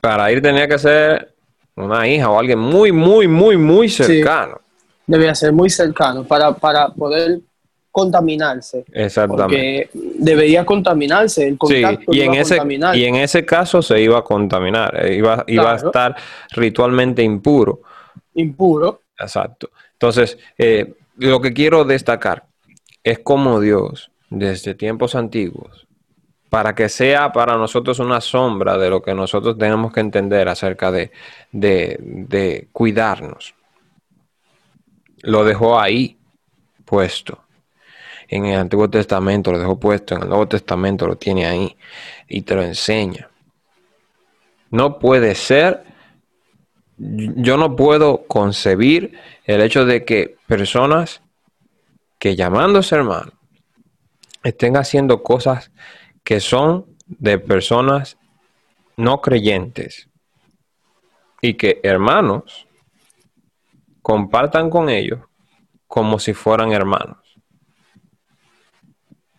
Para 0.00 0.32
ir 0.32 0.42
tenía 0.42 0.66
que 0.66 0.78
ser 0.78 1.31
una 1.76 2.08
hija 2.08 2.30
o 2.30 2.38
alguien 2.38 2.58
muy, 2.58 2.92
muy, 2.92 3.26
muy, 3.28 3.56
muy 3.56 3.88
cercano. 3.88 4.60
debía 5.06 5.34
ser 5.34 5.52
muy 5.52 5.70
cercano 5.70 6.24
para, 6.24 6.52
para 6.52 6.88
poder 6.88 7.40
contaminarse. 7.90 8.84
Exactamente. 8.92 9.88
Porque 9.90 9.90
debería 10.18 10.64
contaminarse, 10.64 11.46
el 11.46 11.58
contacto 11.58 12.12
y 12.12 12.22
en 12.22 12.34
ese 12.34 12.58
Y 12.94 13.04
en 13.04 13.16
ese 13.16 13.44
caso 13.44 13.82
se 13.82 14.00
iba 14.00 14.18
a 14.18 14.22
contaminar, 14.22 15.04
eh, 15.04 15.14
iba, 15.14 15.44
iba 15.46 15.72
a 15.72 15.76
estar 15.76 16.16
ritualmente 16.50 17.22
impuro. 17.22 17.82
Impuro. 18.34 19.02
Exacto. 19.18 19.70
Entonces, 19.92 20.38
eh, 20.58 20.94
lo 21.18 21.40
que 21.40 21.52
quiero 21.52 21.84
destacar 21.84 22.44
es 23.04 23.18
cómo 23.18 23.60
Dios, 23.60 24.10
desde 24.30 24.74
tiempos 24.74 25.14
antiguos, 25.14 25.86
para 26.52 26.74
que 26.74 26.90
sea 26.90 27.32
para 27.32 27.56
nosotros 27.56 27.98
una 27.98 28.20
sombra 28.20 28.76
de 28.76 28.90
lo 28.90 29.00
que 29.00 29.14
nosotros 29.14 29.56
tenemos 29.56 29.90
que 29.90 30.00
entender 30.00 30.50
acerca 30.50 30.92
de, 30.92 31.10
de, 31.50 32.68
cuidarnos. 32.72 33.54
Lo 35.22 35.46
dejó 35.46 35.80
ahí 35.80 36.18
puesto. 36.84 37.42
En 38.28 38.44
el 38.44 38.60
Antiguo 38.60 38.90
Testamento 38.90 39.50
lo 39.50 39.60
dejó 39.60 39.80
puesto, 39.80 40.14
en 40.14 40.24
el 40.24 40.28
Nuevo 40.28 40.46
Testamento 40.46 41.06
lo 41.06 41.16
tiene 41.16 41.46
ahí 41.46 41.74
y 42.28 42.42
te 42.42 42.54
lo 42.54 42.62
enseña. 42.62 43.30
No 44.68 44.98
puede 44.98 45.34
ser, 45.34 45.84
yo 46.98 47.56
no 47.56 47.74
puedo 47.76 48.24
concebir 48.26 49.18
el 49.46 49.62
hecho 49.62 49.86
de 49.86 50.04
que 50.04 50.36
personas 50.46 51.22
que 52.18 52.36
llamándose 52.36 52.94
hermanos 52.94 53.32
estén 54.42 54.76
haciendo 54.76 55.22
cosas 55.22 55.70
que 56.24 56.40
son 56.40 56.86
de 57.06 57.38
personas 57.38 58.16
no 58.96 59.20
creyentes 59.20 60.08
y 61.40 61.54
que 61.54 61.80
hermanos 61.82 62.66
compartan 64.00 64.70
con 64.70 64.88
ellos 64.88 65.20
como 65.86 66.18
si 66.18 66.32
fueran 66.32 66.72
hermanos. 66.72 67.18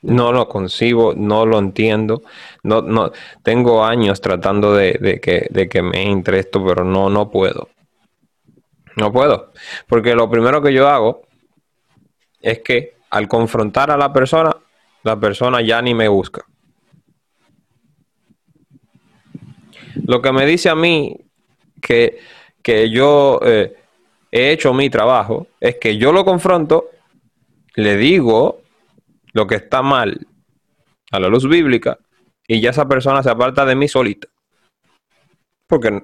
No 0.02 0.34
lo 0.34 0.50
concibo, 0.50 1.13
no 1.15 1.46
lo 1.46 1.58
entiendo. 1.58 2.24
No, 2.62 2.82
no, 2.82 3.12
tengo 3.41 3.86
años 3.86 4.19
tratando 4.19 4.74
de, 4.74 5.19
que, 5.22 5.48
de 5.50 5.69
que 5.69 5.82
me 5.82 6.04
entre 6.04 6.39
esto, 6.39 6.63
pero 6.63 6.84
no, 6.84 7.10
no 7.10 7.32
puedo. 7.32 7.69
No 8.98 9.13
puedo. 9.13 9.52
Porque 9.88 10.13
lo 10.13 10.30
primero 10.30 10.62
que 10.62 10.74
yo 10.74 10.89
hago 10.89 11.22
es 12.41 12.60
que 12.60 12.98
al 13.10 13.28
confrontar 13.30 13.91
a 13.91 13.98
la 13.98 14.12
persona, 14.12 14.56
la 15.04 15.17
persona 15.17 15.62
ya 15.62 15.82
ni 15.82 15.93
me 15.93 16.10
busca. 16.10 16.46
Lo 20.06 20.21
que 20.21 20.32
me 20.32 20.45
dice 20.45 20.69
a 20.69 20.75
mí 20.75 21.17
que, 21.82 22.19
yo 22.89 23.39
eh, 23.43 23.75
he 24.32 24.51
hecho 24.51 24.73
mi 24.73 24.89
trabajo 24.89 25.47
es 25.60 25.77
que 25.77 25.97
yo 25.97 26.12
lo 26.12 26.25
confronto, 26.25 26.89
le 27.75 27.97
digo 27.97 28.62
lo 29.34 29.47
que 29.47 29.56
está 29.56 29.82
mal 29.82 30.27
a 31.12 31.19
la 31.19 31.27
luz 31.27 31.47
bíblica 31.47 31.97
y 32.47 32.62
ya 32.62 32.71
esa 32.71 32.88
persona 32.88 33.23
se 33.23 33.29
aparta 33.29 33.65
de 33.65 33.75
mí 33.75 33.88
solita. 33.88 34.27
Porque 35.67 36.03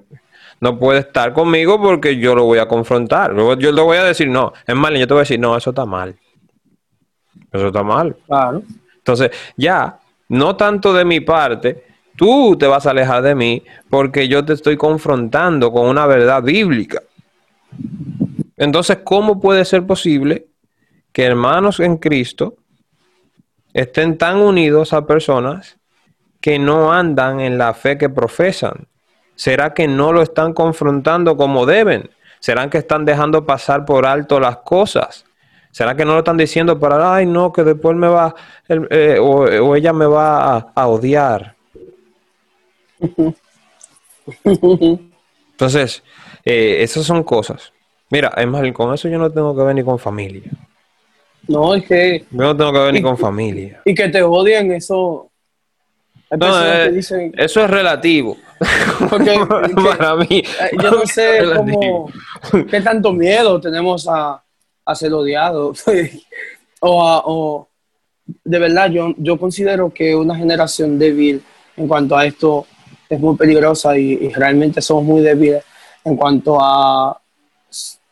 no 0.61 0.77
puede 0.77 0.99
estar 0.99 1.33
conmigo 1.33 1.81
porque 1.81 2.17
yo 2.17 2.35
lo 2.35 2.45
voy 2.45 2.59
a 2.59 2.67
confrontar. 2.67 3.35
yo 3.35 3.71
le 3.71 3.81
voy 3.81 3.97
a 3.97 4.03
decir, 4.03 4.27
no, 4.27 4.53
es 4.65 4.75
mal, 4.75 4.95
y 4.95 4.99
yo 4.99 5.07
te 5.07 5.13
voy 5.13 5.21
a 5.21 5.23
decir, 5.23 5.39
no, 5.39 5.55
eso 5.55 5.69
está 5.71 5.85
mal. 5.85 6.15
Eso 7.51 7.67
está 7.67 7.83
mal. 7.83 8.15
Claro. 8.27 8.63
Entonces, 8.97 9.31
ya, 9.55 9.99
no 10.27 10.55
tanto 10.55 10.93
de 10.93 11.05
mi 11.05 11.19
parte, 11.19 11.85
tú 12.19 12.57
te 12.57 12.67
vas 12.67 12.85
a 12.85 12.89
alejar 12.89 13.23
de 13.23 13.33
mí 13.33 13.63
porque 13.89 14.27
yo 14.27 14.43
te 14.43 14.51
estoy 14.51 14.75
confrontando 14.75 15.71
con 15.71 15.87
una 15.87 16.05
verdad 16.05 16.43
bíblica. 16.43 17.01
Entonces, 18.57 18.97
¿cómo 19.05 19.39
puede 19.39 19.63
ser 19.63 19.87
posible 19.87 20.47
que 21.13 21.23
hermanos 21.23 21.79
en 21.79 21.95
Cristo 21.95 22.55
estén 23.73 24.17
tan 24.17 24.35
unidos 24.35 24.91
a 24.91 25.07
personas 25.07 25.77
que 26.41 26.59
no 26.59 26.91
andan 26.91 27.39
en 27.39 27.57
la 27.57 27.73
fe 27.73 27.97
que 27.97 28.09
profesan? 28.09 28.87
¿Será 29.35 29.73
que 29.73 29.87
no 29.87 30.11
lo 30.11 30.21
están 30.21 30.51
confrontando 30.51 31.37
como 31.37 31.65
deben? 31.65 32.09
¿Será 32.41 32.69
que 32.69 32.79
están 32.79 33.05
dejando 33.05 33.45
pasar 33.45 33.85
por 33.85 34.05
alto 34.05 34.41
las 34.41 34.57
cosas? 34.57 35.23
¿Será 35.71 35.95
que 35.95 36.03
no 36.03 36.11
lo 36.15 36.19
están 36.19 36.35
diciendo 36.35 36.77
para, 36.77 37.15
ay, 37.15 37.25
no, 37.25 37.53
que 37.53 37.63
después 37.63 37.95
me 37.95 38.09
va, 38.09 38.35
eh, 38.67 39.17
o, 39.21 39.73
ella 39.73 39.93
me 39.93 40.05
va 40.05 40.57
a 40.75 40.87
odiar? 40.87 41.58
Entonces, 45.51 46.03
eh, 46.45 46.77
esas 46.81 47.05
son 47.05 47.23
cosas. 47.23 47.71
Mira, 48.09 48.33
es 48.37 48.47
más, 48.47 48.71
con 48.71 48.93
eso 48.93 49.07
yo 49.07 49.17
no 49.17 49.31
tengo 49.31 49.55
que 49.55 49.63
ver 49.63 49.75
ni 49.75 49.83
con 49.83 49.99
familia. 49.99 50.49
No, 51.47 51.75
es 51.75 51.85
que. 51.85 52.25
Yo 52.31 52.37
no 52.37 52.57
tengo 52.57 52.73
que 52.73 52.79
ver 52.79 52.93
ni 52.93 53.01
con 53.01 53.17
familia. 53.17 53.81
Y 53.85 53.93
que 53.93 54.09
te 54.09 54.21
odien, 54.21 54.71
eso. 54.71 55.29
Eh, 56.31 57.01
eso 57.37 57.63
es 57.63 57.69
relativo. 57.69 58.37
Para 59.97 60.15
mí. 60.15 60.27
Eh, 60.31 60.77
yo 60.81 60.91
no 60.91 61.05
sé 61.05 61.41
cómo. 61.55 62.11
¿Qué 62.69 62.81
tanto 62.81 63.11
miedo 63.13 63.59
tenemos 63.59 64.07
a, 64.07 64.43
a 64.85 64.95
ser 64.95 65.13
odiados? 65.13 65.83
o, 66.81 67.21
o. 67.25 67.67
De 68.43 68.59
verdad, 68.59 68.91
yo, 68.91 69.13
yo 69.17 69.39
considero 69.39 69.91
que 69.91 70.15
una 70.15 70.35
generación 70.35 70.99
débil 70.99 71.43
en 71.75 71.87
cuanto 71.87 72.15
a 72.15 72.27
esto 72.27 72.67
es 73.09 73.19
muy 73.19 73.35
peligrosa 73.35 73.97
y, 73.97 74.29
realmente 74.29 74.81
somos 74.81 75.03
muy 75.03 75.21
débiles 75.21 75.63
en 76.05 76.15
cuanto 76.15 76.57
a 76.61 77.19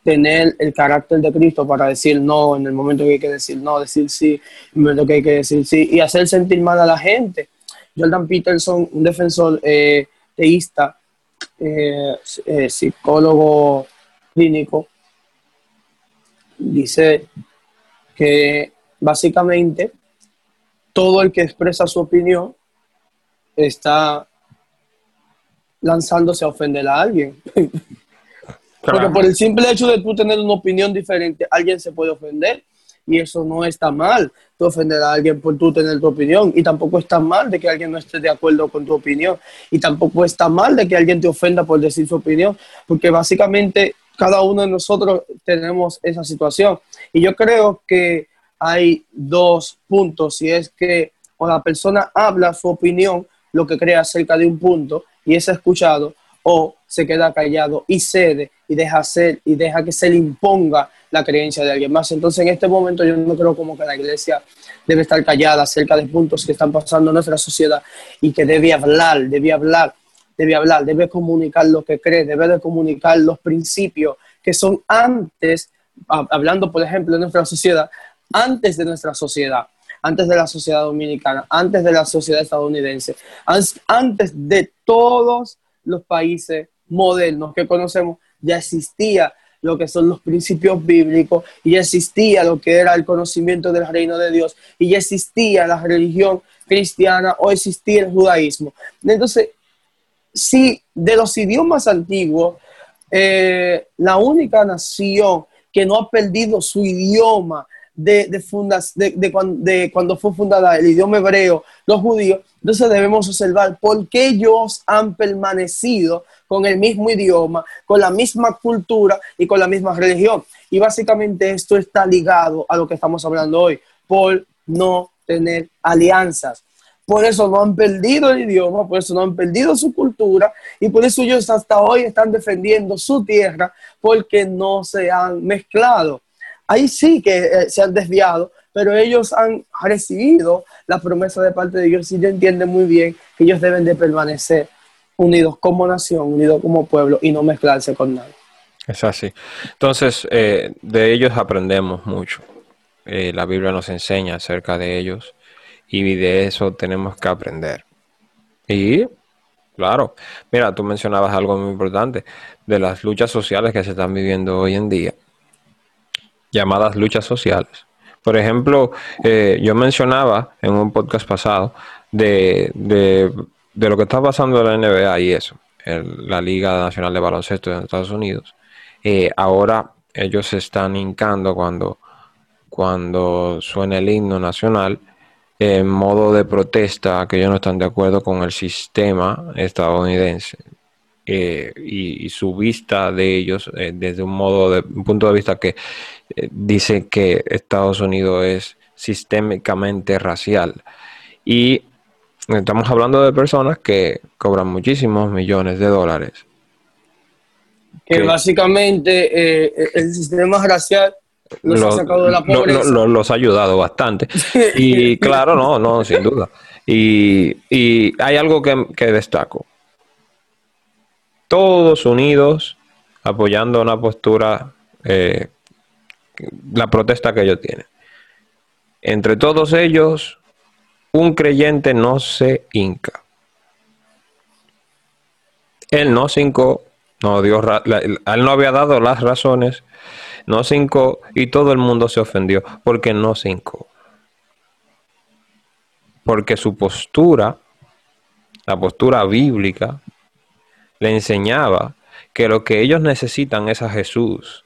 tener 0.02 0.56
el 0.58 0.72
carácter 0.72 1.20
de 1.20 1.32
Cristo 1.32 1.66
para 1.66 1.86
decir 1.86 2.20
no 2.20 2.56
en 2.56 2.66
el 2.66 2.72
momento 2.72 3.04
que 3.04 3.10
hay 3.10 3.18
que 3.18 3.30
decir 3.30 3.58
no, 3.58 3.78
decir 3.78 4.08
sí 4.08 4.34
en 4.34 4.40
el 4.74 4.82
momento 4.82 5.06
que 5.06 5.14
hay 5.14 5.22
que 5.22 5.32
decir 5.32 5.66
sí 5.66 5.88
y 5.92 6.00
hacer 6.00 6.26
sentir 6.26 6.60
mal 6.60 6.80
a 6.80 6.86
la 6.86 6.98
gente. 6.98 7.48
Jordan 7.96 8.26
Peterson, 8.28 8.88
un 8.92 9.02
defensor 9.02 9.60
eh, 9.62 10.06
teísta, 10.36 10.98
eh, 11.58 12.14
eh, 12.46 12.70
psicólogo 12.70 13.86
clínico, 14.32 14.86
dice 16.56 17.26
que 18.14 18.72
básicamente 19.00 19.92
todo 20.92 21.22
el 21.22 21.32
que 21.32 21.42
expresa 21.42 21.86
su 21.86 22.00
opinión 22.00 22.54
está 23.56 24.27
lanzándose 25.80 26.44
a 26.44 26.48
ofender 26.48 26.86
a 26.86 27.00
alguien. 27.00 27.36
Porque 28.80 29.08
por 29.10 29.24
el 29.24 29.34
simple 29.34 29.70
hecho 29.70 29.86
de 29.86 30.00
tú 30.00 30.14
tener 30.14 30.38
una 30.38 30.54
opinión 30.54 30.92
diferente, 30.92 31.46
alguien 31.50 31.78
se 31.80 31.92
puede 31.92 32.10
ofender. 32.10 32.62
Y 33.06 33.18
eso 33.20 33.42
no 33.42 33.64
está 33.64 33.90
mal, 33.90 34.30
tú 34.58 34.66
ofender 34.66 35.00
a 35.00 35.14
alguien 35.14 35.40
por 35.40 35.56
tú 35.56 35.72
tener 35.72 35.98
tu 35.98 36.08
opinión. 36.08 36.52
Y 36.54 36.62
tampoco 36.62 36.98
está 36.98 37.18
mal 37.18 37.50
de 37.50 37.58
que 37.58 37.68
alguien 37.68 37.90
no 37.90 37.96
esté 37.96 38.20
de 38.20 38.28
acuerdo 38.28 38.68
con 38.68 38.84
tu 38.84 38.92
opinión. 38.92 39.38
Y 39.70 39.78
tampoco 39.78 40.26
está 40.26 40.48
mal 40.50 40.76
de 40.76 40.86
que 40.86 40.94
alguien 40.94 41.18
te 41.18 41.26
ofenda 41.26 41.64
por 41.64 41.80
decir 41.80 42.06
su 42.06 42.16
opinión, 42.16 42.56
porque 42.86 43.08
básicamente 43.08 43.94
cada 44.18 44.42
uno 44.42 44.62
de 44.62 44.68
nosotros 44.68 45.22
tenemos 45.42 45.98
esa 46.02 46.22
situación. 46.22 46.78
Y 47.10 47.22
yo 47.22 47.34
creo 47.34 47.82
que 47.86 48.26
hay 48.58 49.06
dos 49.10 49.78
puntos. 49.88 50.42
Y 50.42 50.50
es 50.50 50.68
que 50.68 51.12
cuando 51.36 51.56
la 51.56 51.62
persona 51.62 52.10
habla 52.14 52.52
su 52.52 52.68
opinión, 52.68 53.26
lo 53.52 53.66
que 53.66 53.78
cree 53.78 53.96
acerca 53.96 54.36
de 54.36 54.44
un 54.44 54.58
punto 54.58 55.04
y 55.28 55.36
es 55.36 55.46
escuchado 55.46 56.14
o 56.42 56.74
se 56.86 57.06
queda 57.06 57.34
callado 57.34 57.84
y 57.86 58.00
cede 58.00 58.50
y 58.66 58.74
deja 58.74 58.98
hacer 58.98 59.42
y 59.44 59.56
deja 59.56 59.84
que 59.84 59.92
se 59.92 60.08
le 60.08 60.16
imponga 60.16 60.88
la 61.10 61.22
creencia 61.22 61.62
de 61.62 61.72
alguien 61.72 61.92
más. 61.92 62.10
Entonces 62.12 62.46
en 62.46 62.48
este 62.48 62.66
momento 62.66 63.04
yo 63.04 63.14
no 63.14 63.36
creo 63.36 63.54
como 63.54 63.76
que 63.76 63.84
la 63.84 63.94
iglesia 63.94 64.42
debe 64.86 65.02
estar 65.02 65.22
callada 65.22 65.64
acerca 65.64 65.96
de 65.96 66.06
puntos 66.06 66.46
que 66.46 66.52
están 66.52 66.72
pasando 66.72 67.10
en 67.10 67.14
nuestra 67.14 67.36
sociedad 67.36 67.82
y 68.22 68.32
que 68.32 68.46
debe 68.46 68.72
hablar, 68.72 69.28
debe 69.28 69.52
hablar, 69.52 69.94
debe 70.34 70.54
hablar, 70.54 70.86
debe 70.86 71.10
comunicar 71.10 71.66
lo 71.66 71.84
que 71.84 72.00
cree, 72.00 72.24
debe 72.24 72.48
de 72.48 72.58
comunicar 72.58 73.18
los 73.18 73.38
principios 73.40 74.16
que 74.42 74.54
son 74.54 74.82
antes, 74.88 75.68
hablando 76.08 76.72
por 76.72 76.82
ejemplo 76.82 77.16
de 77.16 77.20
nuestra 77.20 77.44
sociedad, 77.44 77.90
antes 78.32 78.78
de 78.78 78.86
nuestra 78.86 79.12
sociedad 79.12 79.66
antes 80.08 80.26
de 80.26 80.36
la 80.36 80.46
sociedad 80.46 80.82
dominicana, 80.84 81.46
antes 81.50 81.84
de 81.84 81.92
la 81.92 82.04
sociedad 82.06 82.40
estadounidense, 82.40 83.14
antes 83.86 84.32
de 84.34 84.72
todos 84.84 85.58
los 85.84 86.02
países 86.02 86.68
modernos 86.88 87.52
que 87.54 87.66
conocemos, 87.66 88.18
ya 88.40 88.56
existía 88.56 89.32
lo 89.60 89.76
que 89.76 89.88
son 89.88 90.08
los 90.08 90.20
principios 90.20 90.84
bíblicos 90.84 91.44
y 91.62 91.76
existía 91.76 92.42
lo 92.44 92.60
que 92.60 92.72
era 92.72 92.94
el 92.94 93.04
conocimiento 93.04 93.72
del 93.72 93.86
reino 93.86 94.16
de 94.16 94.30
Dios 94.30 94.56
y 94.78 94.94
existía 94.94 95.66
la 95.66 95.80
religión 95.82 96.40
cristiana 96.66 97.36
o 97.38 97.50
existía 97.50 98.02
el 98.04 98.10
judaísmo. 98.10 98.72
Entonces, 99.02 99.50
si 100.32 100.80
de 100.94 101.16
los 101.16 101.36
idiomas 101.36 101.86
antiguos, 101.86 102.56
eh, 103.10 103.88
la 103.98 104.16
única 104.16 104.64
nación 104.64 105.44
que 105.72 105.84
no 105.84 105.96
ha 105.96 106.08
perdido 106.08 106.62
su 106.62 106.84
idioma 106.84 107.66
de, 107.98 108.28
de, 108.94 109.90
cuando, 109.92 110.16
fue 110.16 110.32
fundada 110.32 110.76
el 110.76 110.86
idioma 110.86 111.18
hebreo, 111.18 111.64
los 111.84 112.00
judíos, 112.00 112.40
entonces 112.62 112.88
debemos 112.88 113.26
observar 113.26 113.76
por 113.80 114.08
qué 114.08 114.28
ellos 114.28 114.82
han 114.86 115.16
permanecido 115.16 116.24
con 116.46 116.64
el 116.64 116.78
mismo 116.78 117.10
idioma, 117.10 117.64
con 117.84 118.00
la 118.00 118.10
misma 118.10 118.56
cultura 118.56 119.18
y 119.36 119.48
con 119.48 119.58
la 119.58 119.66
misma 119.66 119.94
religión. 119.94 120.44
Y 120.70 120.78
básicamente 120.78 121.50
esto 121.50 121.76
está 121.76 122.06
ligado 122.06 122.64
a 122.68 122.76
lo 122.76 122.86
que 122.86 122.94
estamos 122.94 123.24
hablando 123.24 123.62
hoy, 123.62 123.80
por 124.06 124.46
no 124.66 125.10
tener 125.26 125.68
alianzas. 125.82 126.62
Por 127.04 127.24
eso 127.24 127.48
no 127.48 127.62
han 127.62 127.74
perdido 127.74 128.30
el 128.30 128.48
idioma, 128.48 128.86
por 128.86 128.98
eso 128.98 129.12
no 129.12 129.22
han 129.22 129.34
perdido 129.34 129.74
su 129.74 129.92
cultura 129.92 130.52
y 130.78 130.88
por 130.88 131.04
eso 131.04 131.22
ellos 131.22 131.50
hasta 131.50 131.80
hoy 131.80 132.02
están 132.02 132.30
defendiendo 132.30 132.96
su 132.96 133.24
tierra 133.24 133.72
porque 134.00 134.44
no 134.44 134.84
se 134.84 135.10
han 135.10 135.44
mezclado 135.44 136.20
ahí 136.68 136.86
sí 136.86 137.20
que 137.20 137.38
eh, 137.38 137.70
se 137.70 137.82
han 137.82 137.92
desviado, 137.92 138.52
pero 138.72 138.96
ellos 138.96 139.32
han 139.32 139.64
recibido 139.82 140.64
la 140.86 141.00
promesa 141.00 141.42
de 141.42 141.50
parte 141.50 141.78
de 141.78 141.84
Dios 141.84 142.12
y 142.12 142.16
ellos 142.16 142.30
entienden 142.30 142.68
muy 142.68 142.84
bien 142.84 143.16
que 143.36 143.44
ellos 143.44 143.60
deben 143.60 143.84
de 143.84 143.96
permanecer 143.96 144.68
unidos 145.16 145.58
como 145.58 145.86
nación, 145.88 146.34
unidos 146.34 146.62
como 146.62 146.86
pueblo 146.86 147.18
y 147.20 147.32
no 147.32 147.42
mezclarse 147.42 147.94
con 147.94 148.14
nadie. 148.14 148.34
Es 148.86 149.02
así. 149.02 149.32
Entonces, 149.72 150.28
eh, 150.30 150.72
de 150.80 151.12
ellos 151.12 151.32
aprendemos 151.36 152.06
mucho. 152.06 152.40
Eh, 153.04 153.32
la 153.34 153.46
Biblia 153.46 153.72
nos 153.72 153.88
enseña 153.88 154.36
acerca 154.36 154.78
de 154.78 154.98
ellos 154.98 155.34
y 155.88 156.14
de 156.14 156.46
eso 156.46 156.72
tenemos 156.74 157.16
que 157.16 157.28
aprender. 157.28 157.84
Y, 158.66 159.06
claro, 159.76 160.14
mira, 160.52 160.74
tú 160.74 160.84
mencionabas 160.84 161.34
algo 161.34 161.56
muy 161.56 161.72
importante 161.72 162.24
de 162.66 162.78
las 162.78 163.02
luchas 163.02 163.30
sociales 163.30 163.72
que 163.72 163.82
se 163.82 163.90
están 163.90 164.12
viviendo 164.14 164.58
hoy 164.58 164.74
en 164.74 164.88
día 164.88 165.14
llamadas 166.50 166.96
luchas 166.96 167.24
sociales. 167.24 167.88
Por 168.22 168.36
ejemplo, 168.36 168.90
eh, 169.24 169.58
yo 169.62 169.74
mencionaba 169.74 170.56
en 170.60 170.72
un 170.72 170.92
podcast 170.92 171.26
pasado 171.26 171.74
de, 172.12 172.72
lo 173.74 173.96
que 173.96 174.02
está 174.02 174.20
pasando 174.20 174.60
en 174.60 174.80
la 174.80 174.88
NBA 174.88 175.20
y 175.20 175.32
eso, 175.32 175.56
la 175.84 176.40
Liga 176.40 176.78
Nacional 176.78 177.14
de 177.14 177.20
Baloncesto 177.20 177.70
de 177.70 177.84
Estados 177.84 178.10
Unidos. 178.10 178.54
Eh, 179.02 179.30
ahora 179.36 179.92
ellos 180.12 180.46
se 180.46 180.58
están 180.58 180.96
hincando 180.96 181.54
cuando, 181.54 181.98
cuando 182.68 183.60
suena 183.62 183.98
el 183.98 184.08
himno 184.08 184.38
nacional 184.40 184.98
en 185.58 185.88
modo 185.88 186.32
de 186.32 186.44
protesta 186.44 187.26
que 187.26 187.38
ellos 187.38 187.50
no 187.50 187.56
están 187.56 187.78
de 187.78 187.86
acuerdo 187.86 188.22
con 188.22 188.42
el 188.42 188.52
sistema 188.52 189.52
estadounidense. 189.56 190.58
Eh, 191.24 191.72
y, 191.76 192.28
su 192.30 192.56
vista 192.56 193.12
de 193.12 193.36
ellos 193.36 193.70
desde 193.92 194.22
un 194.22 194.30
modo 194.30 194.70
de 194.70 194.80
un 194.80 195.04
punto 195.04 195.26
de 195.26 195.34
vista 195.34 195.56
que 195.56 195.76
eh, 196.36 196.48
dice 196.50 197.08
que 197.08 197.44
Estados 197.46 198.00
Unidos 198.00 198.44
es 198.44 198.76
sistémicamente 198.94 200.18
racial 200.18 200.74
y 201.44 201.82
estamos 202.48 202.90
hablando 202.90 203.22
de 203.22 203.32
personas 203.32 203.78
que 203.78 204.20
cobran 204.36 204.66
muchísimos 204.66 205.30
millones 205.30 205.78
de 205.78 205.86
dólares 205.86 206.46
que, 208.04 208.22
básicamente 208.22 209.98
el 209.98 210.14
sistema 210.14 210.66
racial 210.66 211.14
los, 211.62 211.82
ha 211.82 211.92
sacado 211.92 212.24
de 212.24 212.30
la 212.32 212.42
pobreza. 212.42 212.84
los 212.84 213.30
ha 213.30 213.34
ayudado 213.34 213.78
bastante. 213.78 214.28
Y 214.74 215.16
claro, 215.16 215.54
no, 215.54 215.78
no, 215.78 216.04
sin 216.04 216.22
duda. 216.22 216.48
Y, 216.84 217.56
y 217.70 218.12
hay 218.22 218.36
algo 218.36 218.60
que, 218.60 218.86
que 218.94 219.12
destaco 219.12 219.64
todos 221.48 222.04
unidos 222.04 222.76
apoyando 223.24 223.80
una 223.80 223.98
postura, 223.98 224.72
eh, 225.02 225.48
la 226.72 226.88
protesta 226.88 227.32
que 227.34 227.42
ellos 227.42 227.60
tienen. 227.60 227.86
Entre 229.00 229.36
todos 229.36 229.72
ellos, 229.72 230.38
un 231.12 231.34
creyente 231.34 231.94
no 231.94 232.20
se 232.20 232.66
hinca. 232.72 233.22
Él 235.90 236.12
no 236.12 236.28
se 236.28 236.44
no 237.22 237.42
dio, 237.42 237.60
él 237.84 238.44
no 238.44 238.50
había 238.50 238.70
dado 238.70 239.00
las 239.00 239.20
razones, 239.20 239.82
no 240.46 240.62
se 240.64 240.76
hincó 240.76 241.20
y 241.34 241.48
todo 241.48 241.72
el 241.72 241.78
mundo 241.78 242.08
se 242.08 242.20
ofendió 242.20 242.62
porque 242.84 243.14
no 243.14 243.34
se 243.34 243.50
hincó. 243.50 243.88
Porque 246.24 246.56
su 246.56 246.76
postura, 246.76 247.58
la 248.66 248.78
postura 248.78 249.24
bíblica, 249.24 250.00
le 251.00 251.10
enseñaba 251.14 251.94
que 252.32 252.48
lo 252.48 252.64
que 252.64 252.80
ellos 252.80 253.00
necesitan 253.00 253.68
es 253.68 253.82
a 253.82 253.88
Jesús. 253.88 254.64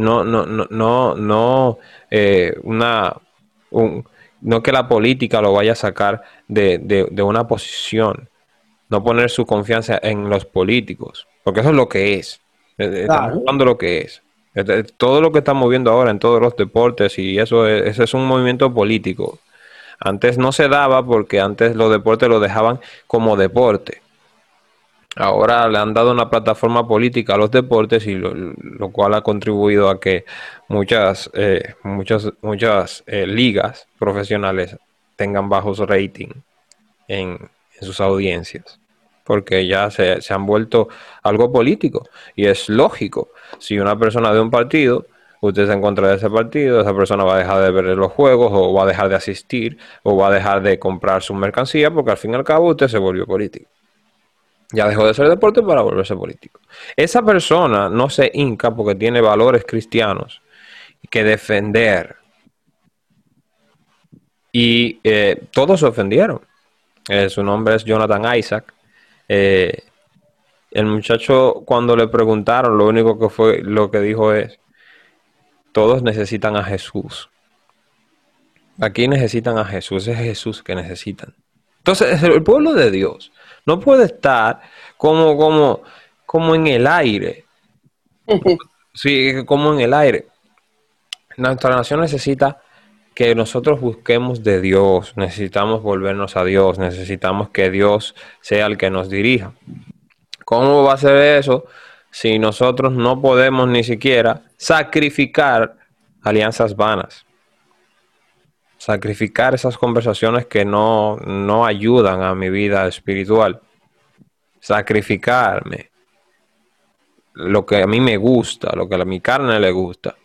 No, 0.00 0.24
no, 0.24 0.46
no, 0.46 0.66
no, 0.70 1.14
no, 1.14 1.78
eh, 2.10 2.54
una, 2.62 3.14
no 4.40 4.62
que 4.62 4.72
la 4.72 4.88
política 4.88 5.42
lo 5.42 5.52
vaya 5.52 5.72
a 5.72 5.74
sacar 5.74 6.22
de, 6.48 7.06
una 7.22 7.46
posición. 7.46 8.30
No 8.88 9.04
poner 9.04 9.30
su 9.30 9.44
confianza 9.44 10.00
en 10.02 10.30
los 10.30 10.46
políticos, 10.46 11.28
porque 11.44 11.60
eso 11.60 11.68
es 11.68 11.76
lo 11.76 11.88
que 11.88 12.14
es. 12.14 12.40
Eh, 12.78 12.86
eh, 12.86 13.02
estamos 13.02 13.38
hablando 13.40 13.64
de 13.64 13.70
lo 13.70 13.78
que 13.78 13.98
es. 13.98 14.22
Todo 14.96 15.20
lo 15.20 15.30
que 15.32 15.40
estamos 15.40 15.68
viendo 15.68 15.90
ahora 15.92 16.10
en 16.10 16.18
todos 16.18 16.40
los 16.40 16.56
deportes 16.56 17.18
y 17.18 17.38
eso 17.38 17.68
es, 17.68 17.98
es 17.98 18.14
un 18.14 18.26
movimiento 18.26 18.72
político. 18.72 19.38
Antes 20.00 20.38
no 20.38 20.50
se 20.50 20.68
daba 20.68 21.04
porque 21.04 21.40
antes 21.40 21.76
los 21.76 21.90
deportes 21.92 22.28
lo 22.28 22.40
dejaban 22.40 22.80
como 23.06 23.36
deporte 23.36 24.00
ahora 25.16 25.68
le 25.68 25.78
han 25.78 25.94
dado 25.94 26.12
una 26.12 26.30
plataforma 26.30 26.86
política 26.86 27.34
a 27.34 27.36
los 27.36 27.50
deportes 27.50 28.06
y 28.06 28.14
lo, 28.14 28.90
cual 28.90 29.14
ha 29.14 29.22
contribuido 29.22 29.88
a 29.88 30.00
que 30.00 30.24
muchas, 30.68 31.30
eh, 31.34 31.74
muchas, 31.82 32.32
muchas 32.42 33.02
eh, 33.06 33.26
ligas 33.26 33.86
profesionales 33.98 34.76
tengan 35.16 35.48
bajos 35.48 35.78
rating 35.80 36.28
en, 37.08 37.38
sus 37.80 37.98
audiencias 38.00 38.78
porque 39.24 39.66
ya 39.66 39.90
se, 39.90 40.20
se, 40.20 40.34
han 40.34 40.44
vuelto 40.44 40.88
algo 41.22 41.50
político 41.50 42.06
y 42.36 42.44
es 42.44 42.68
lógico 42.68 43.30
si 43.58 43.78
una 43.78 43.98
persona 43.98 44.34
de 44.34 44.40
un 44.40 44.50
partido 44.50 45.06
usted 45.40 45.66
se 45.66 45.72
encuentra 45.72 46.08
de 46.08 46.16
ese 46.16 46.28
partido, 46.28 46.80
esa 46.82 46.94
persona 46.94 47.24
va 47.24 47.36
a 47.36 47.38
dejar 47.38 47.62
de 47.62 47.70
ver 47.70 47.84
los 47.96 48.12
juegos 48.12 48.50
o 48.52 48.74
va 48.74 48.82
a 48.82 48.86
dejar 48.86 49.08
de 49.08 49.16
asistir 49.16 49.78
o 50.02 50.16
va 50.16 50.28
a 50.28 50.30
dejar 50.30 50.62
de 50.62 50.78
comprar 50.78 51.22
su 51.22 51.34
mercancía 51.34 51.90
porque 51.90 52.10
al 52.10 52.18
fin 52.18 52.32
y 52.32 52.34
al 52.34 52.44
cabo 52.44 52.68
usted 52.68 52.88
se 52.88 52.98
volvió 52.98 53.26
político. 53.26 53.70
Ya 54.72 54.88
dejó 54.88 55.06
de 55.06 55.14
ser 55.14 55.28
deporte 55.28 55.62
para 55.62 55.82
volverse 55.82 56.14
político. 56.14 56.60
Esa 56.96 57.22
persona 57.22 57.88
no 57.88 58.08
se 58.08 58.30
hinca 58.34 58.74
porque 58.74 58.94
tiene 58.94 59.20
valores 59.20 59.64
cristianos 59.66 60.42
que 61.08 61.24
defender. 61.24 62.16
Y 64.52 65.00
eh, 65.02 65.42
todos 65.50 65.80
se 65.80 65.86
ofendieron. 65.86 66.40
Eh, 67.08 67.28
su 67.28 67.42
nombre 67.42 67.74
es 67.74 67.84
Jonathan 67.84 68.36
Isaac. 68.36 68.72
Eh, 69.28 69.84
el 70.70 70.86
muchacho 70.86 71.62
cuando 71.64 71.96
le 71.96 72.06
preguntaron, 72.08 72.78
lo 72.78 72.86
único 72.86 73.18
que 73.18 73.28
fue, 73.28 73.62
lo 73.62 73.90
que 73.90 74.00
dijo 74.00 74.32
es, 74.32 74.60
todos 75.72 76.02
necesitan 76.02 76.56
a 76.56 76.62
Jesús. 76.62 77.28
Aquí 78.80 79.08
necesitan 79.08 79.58
a 79.58 79.64
Jesús, 79.64 80.06
es 80.08 80.16
Jesús 80.16 80.62
que 80.62 80.74
necesitan. 80.74 81.34
Entonces, 81.78 82.22
el 82.22 82.42
pueblo 82.42 82.72
de 82.74 82.90
Dios 82.90 83.32
no 83.66 83.80
puede 83.80 84.04
estar 84.04 84.60
como, 84.96 85.36
como, 85.36 85.82
como 86.26 86.54
en 86.54 86.66
el 86.66 86.86
aire. 86.86 87.44
Sí, 88.92 89.44
como 89.46 89.72
en 89.72 89.80
el 89.80 89.94
aire. 89.94 90.26
Nuestra 91.36 91.76
nación 91.76 92.00
necesita 92.00 92.60
que 93.14 93.34
nosotros 93.34 93.80
busquemos 93.80 94.42
de 94.42 94.60
Dios, 94.60 95.16
necesitamos 95.16 95.82
volvernos 95.82 96.36
a 96.36 96.44
Dios, 96.44 96.78
necesitamos 96.78 97.50
que 97.50 97.70
Dios 97.70 98.16
sea 98.40 98.66
el 98.66 98.76
que 98.76 98.90
nos 98.90 99.08
dirija. 99.08 99.52
¿Cómo 100.44 100.82
va 100.82 100.94
a 100.94 100.98
ser 100.98 101.16
eso 101.38 101.66
si 102.10 102.38
nosotros 102.38 102.92
no 102.92 103.20
podemos 103.22 103.68
ni 103.68 103.84
siquiera 103.84 104.42
sacrificar 104.56 105.76
alianzas 106.22 106.74
vanas? 106.74 107.24
Sacrificar 108.80 109.54
esas 109.54 109.76
conversaciones 109.76 110.46
que 110.46 110.64
no, 110.64 111.18
no 111.18 111.66
ayudan 111.66 112.22
a 112.22 112.34
mi 112.34 112.48
vida 112.48 112.88
espiritual. 112.88 113.60
Sacrificarme 114.58 115.90
lo 117.34 117.66
que 117.66 117.82
a 117.82 117.86
mí 117.86 118.00
me 118.00 118.16
gusta, 118.16 118.74
lo 118.74 118.88
que 118.88 118.94
a 118.94 119.04
mi 119.04 119.20
carne 119.20 119.60
le 119.60 119.70
gusta. 119.70 120.16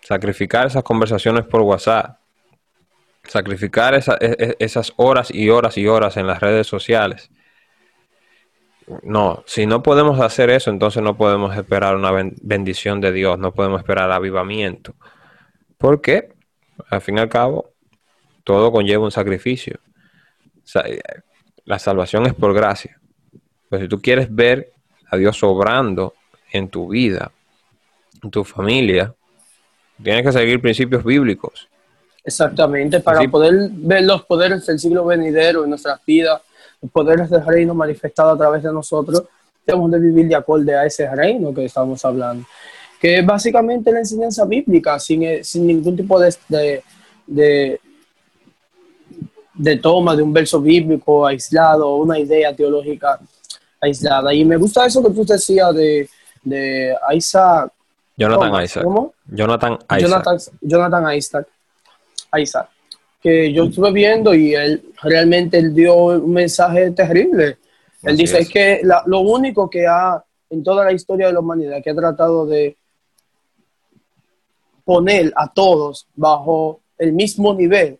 Sacrificar 0.00 0.66
esas 0.66 0.82
conversaciones 0.82 1.44
por 1.44 1.60
WhatsApp. 1.60 2.18
Sacrificar 3.22 3.94
e, 3.94 4.02
e, 4.20 4.56
esas 4.58 4.92
horas 4.96 5.32
y 5.32 5.48
horas 5.48 5.78
y 5.78 5.86
horas 5.86 6.16
en 6.16 6.26
las 6.26 6.40
redes 6.40 6.66
sociales. 6.66 7.30
no, 9.04 9.44
si 9.46 9.64
no 9.64 9.80
podemos 9.84 10.18
hacer 10.18 10.50
eso, 10.50 10.70
entonces 10.70 11.04
no 11.04 11.16
podemos 11.16 11.56
esperar 11.56 11.94
una 11.94 12.10
bendición 12.42 13.00
de 13.00 13.12
Dios, 13.12 13.38
no 13.38 13.54
podemos 13.54 13.78
esperar 13.78 14.10
avivamiento. 14.10 14.96
Porque, 15.76 16.37
al 16.88 17.00
fin 17.00 17.18
y 17.18 17.20
al 17.20 17.28
cabo, 17.28 17.70
todo 18.44 18.72
conlleva 18.72 19.04
un 19.04 19.10
sacrificio. 19.10 19.78
La 21.64 21.78
salvación 21.78 22.26
es 22.26 22.34
por 22.34 22.54
gracia. 22.54 22.98
Pero 23.68 23.82
si 23.82 23.88
tú 23.88 24.00
quieres 24.00 24.34
ver 24.34 24.72
a 25.10 25.16
Dios 25.16 25.42
obrando 25.42 26.14
en 26.50 26.68
tu 26.68 26.88
vida, 26.88 27.30
en 28.22 28.30
tu 28.30 28.44
familia, 28.44 29.14
tienes 30.02 30.22
que 30.22 30.32
seguir 30.32 30.60
principios 30.60 31.04
bíblicos. 31.04 31.68
Exactamente, 32.24 33.00
para 33.00 33.26
poder 33.28 33.70
ver 33.72 34.04
los 34.04 34.24
poderes 34.24 34.66
del 34.66 34.78
siglo 34.78 35.04
venidero 35.04 35.64
en 35.64 35.70
nuestras 35.70 36.04
vidas, 36.04 36.42
los 36.82 36.90
poderes 36.90 37.30
del 37.30 37.44
reino 37.44 37.74
manifestado 37.74 38.30
a 38.30 38.38
través 38.38 38.62
de 38.62 38.72
nosotros, 38.72 39.24
tenemos 39.64 39.90
de 39.90 39.98
vivir 39.98 40.28
de 40.28 40.34
acuerdo 40.34 40.78
a 40.78 40.84
ese 40.84 41.08
reino 41.14 41.54
que 41.54 41.64
estamos 41.64 42.04
hablando, 42.04 42.46
que 43.00 43.18
es 43.18 43.26
básicamente 43.26 43.92
la 43.92 44.00
enseñanza 44.00 44.44
bíblica, 44.44 44.98
sin, 44.98 45.22
eh, 45.22 45.44
sin 45.44 45.66
ningún 45.66 45.96
tipo 45.96 46.18
de, 46.18 46.34
de, 47.26 47.80
de, 49.54 49.76
toma 49.76 50.16
de 50.16 50.22
un 50.22 50.32
verso 50.32 50.60
bíblico 50.60 51.26
aislado, 51.26 51.96
una 51.96 52.18
idea 52.18 52.54
teológica 52.54 53.18
aislada. 53.80 54.34
Y 54.34 54.44
me 54.44 54.56
gusta 54.56 54.86
eso 54.86 55.02
que 55.02 55.10
tú 55.10 55.24
decías 55.24 55.74
de, 55.74 56.08
de 56.42 56.94
Isaac. 57.14 57.72
Jonathan 58.16 58.64
Isaac. 58.64 58.84
¿Cómo? 58.84 59.14
Jonathan 59.26 59.78
Isaac. 59.90 60.00
Jonathan, 60.00 60.38
Jonathan 60.60 61.16
Isaac. 61.16 61.46
Isaac 62.36 62.68
que 63.20 63.52
yo 63.52 63.64
estuve 63.64 63.92
viendo 63.92 64.34
y 64.34 64.54
él 64.54 64.92
realmente 65.02 65.58
él 65.58 65.74
dio 65.74 65.94
un 65.94 66.32
mensaje 66.32 66.90
terrible. 66.92 67.58
Él 68.02 68.16
dice 68.16 68.38
es. 68.38 68.48
que 68.48 68.80
lo 69.06 69.20
único 69.20 69.68
que 69.68 69.86
ha 69.86 70.22
en 70.50 70.62
toda 70.62 70.84
la 70.84 70.92
historia 70.92 71.26
de 71.26 71.32
la 71.32 71.40
humanidad 71.40 71.82
que 71.82 71.90
ha 71.90 71.94
tratado 71.94 72.46
de 72.46 72.76
poner 74.88 75.30
a 75.36 75.52
todos 75.52 76.06
bajo 76.16 76.80
el 76.96 77.12
mismo 77.12 77.52
nivel 77.52 77.98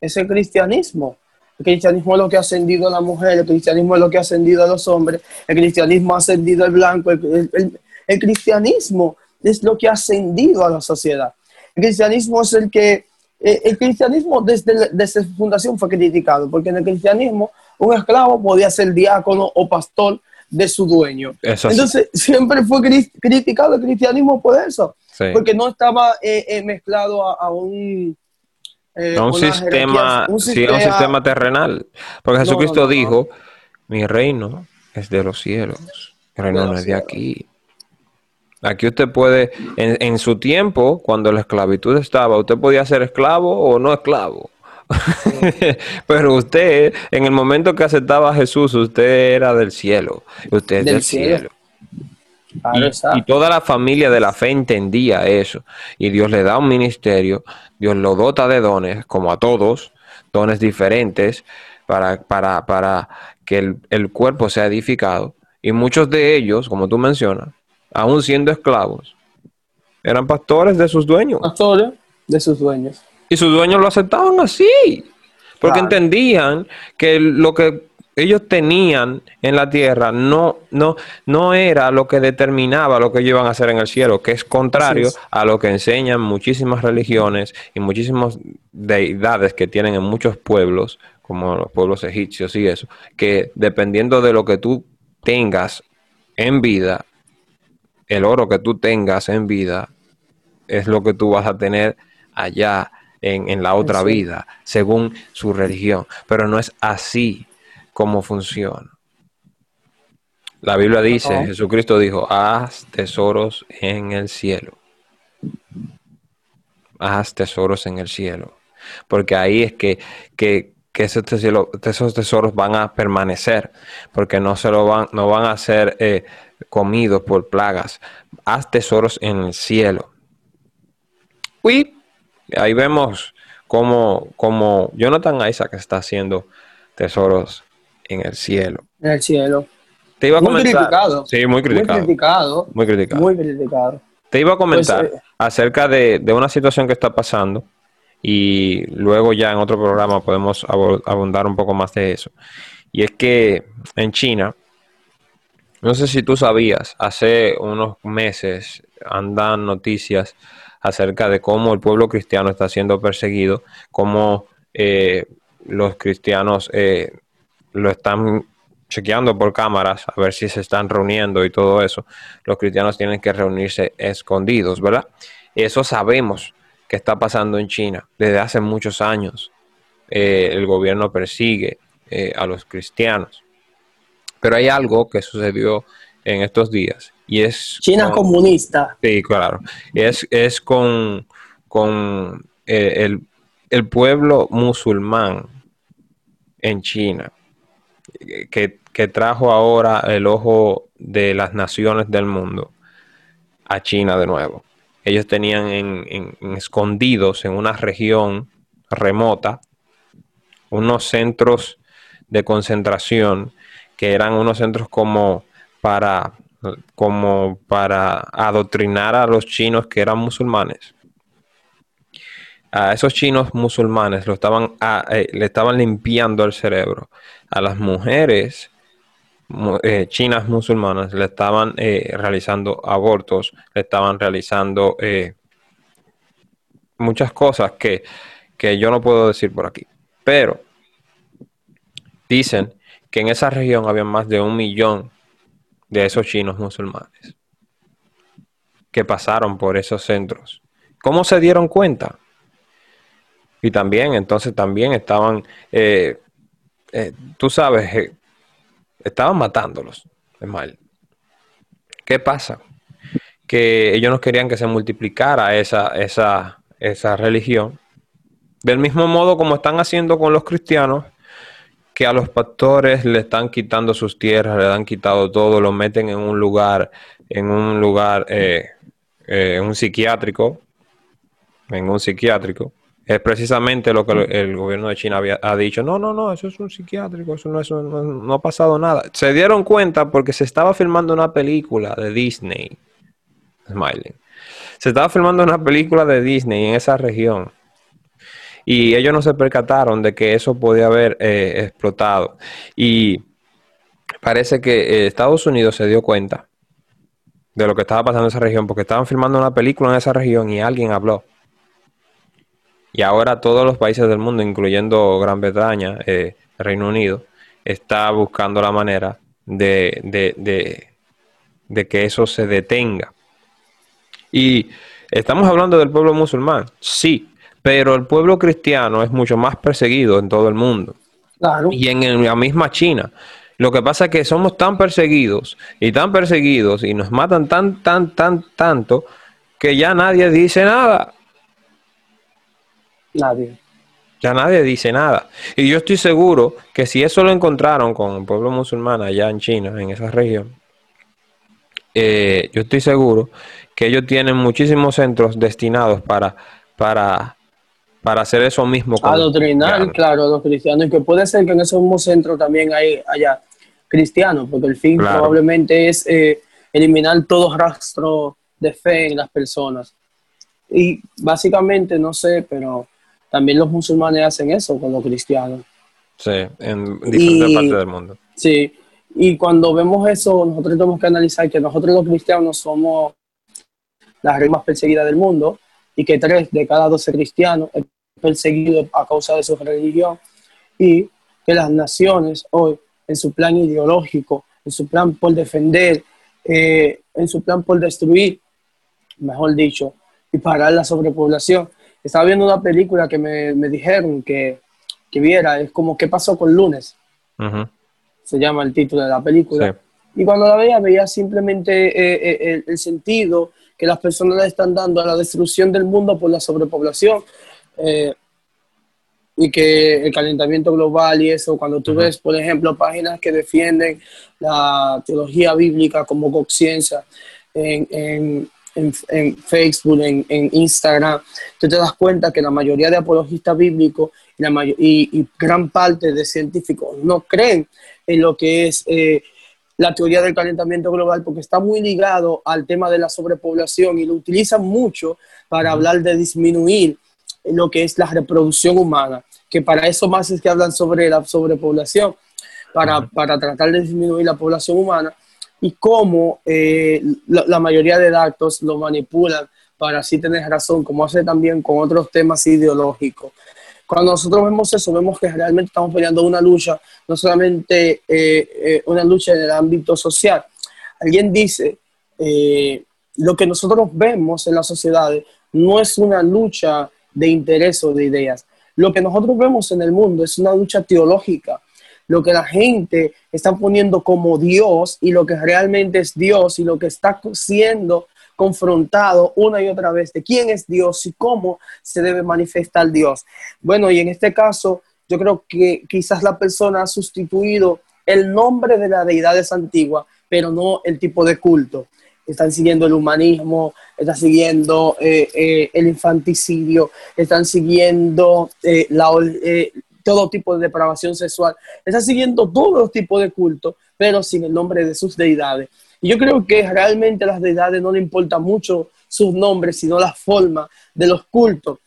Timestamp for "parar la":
400.38-400.84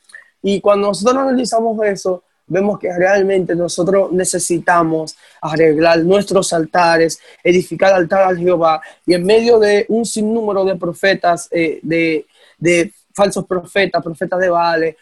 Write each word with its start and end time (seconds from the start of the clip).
Y 0.41 0.59
cuando 0.59 0.87
nosotros 0.87 1.15
analizamos 1.15 1.83
eso, 1.85 2.23
vemos 2.47 2.77
que 2.77 2.93
realmente 2.93 3.55
nosotros 3.55 4.11
necesitamos 4.11 5.15
arreglar 5.41 5.99
nuestros 5.99 6.51
altares, 6.53 7.19
edificar 7.43 7.93
altar 7.93 8.31
a 8.31 8.35
Jehová, 8.35 8.81
y 9.05 9.13
en 9.13 9.25
medio 9.25 9.57
de 9.59 9.85
un 9.89 10.05
sinnúmero 10.05 10.65
de 10.65 10.75
profetas, 10.75 11.47
eh, 11.51 11.79
de, 11.81 12.25
falsos 13.15 13.45
profetas, 13.45 14.03
profetas 14.03 14.39
de 14.39 14.49
Baal, 14.49 14.95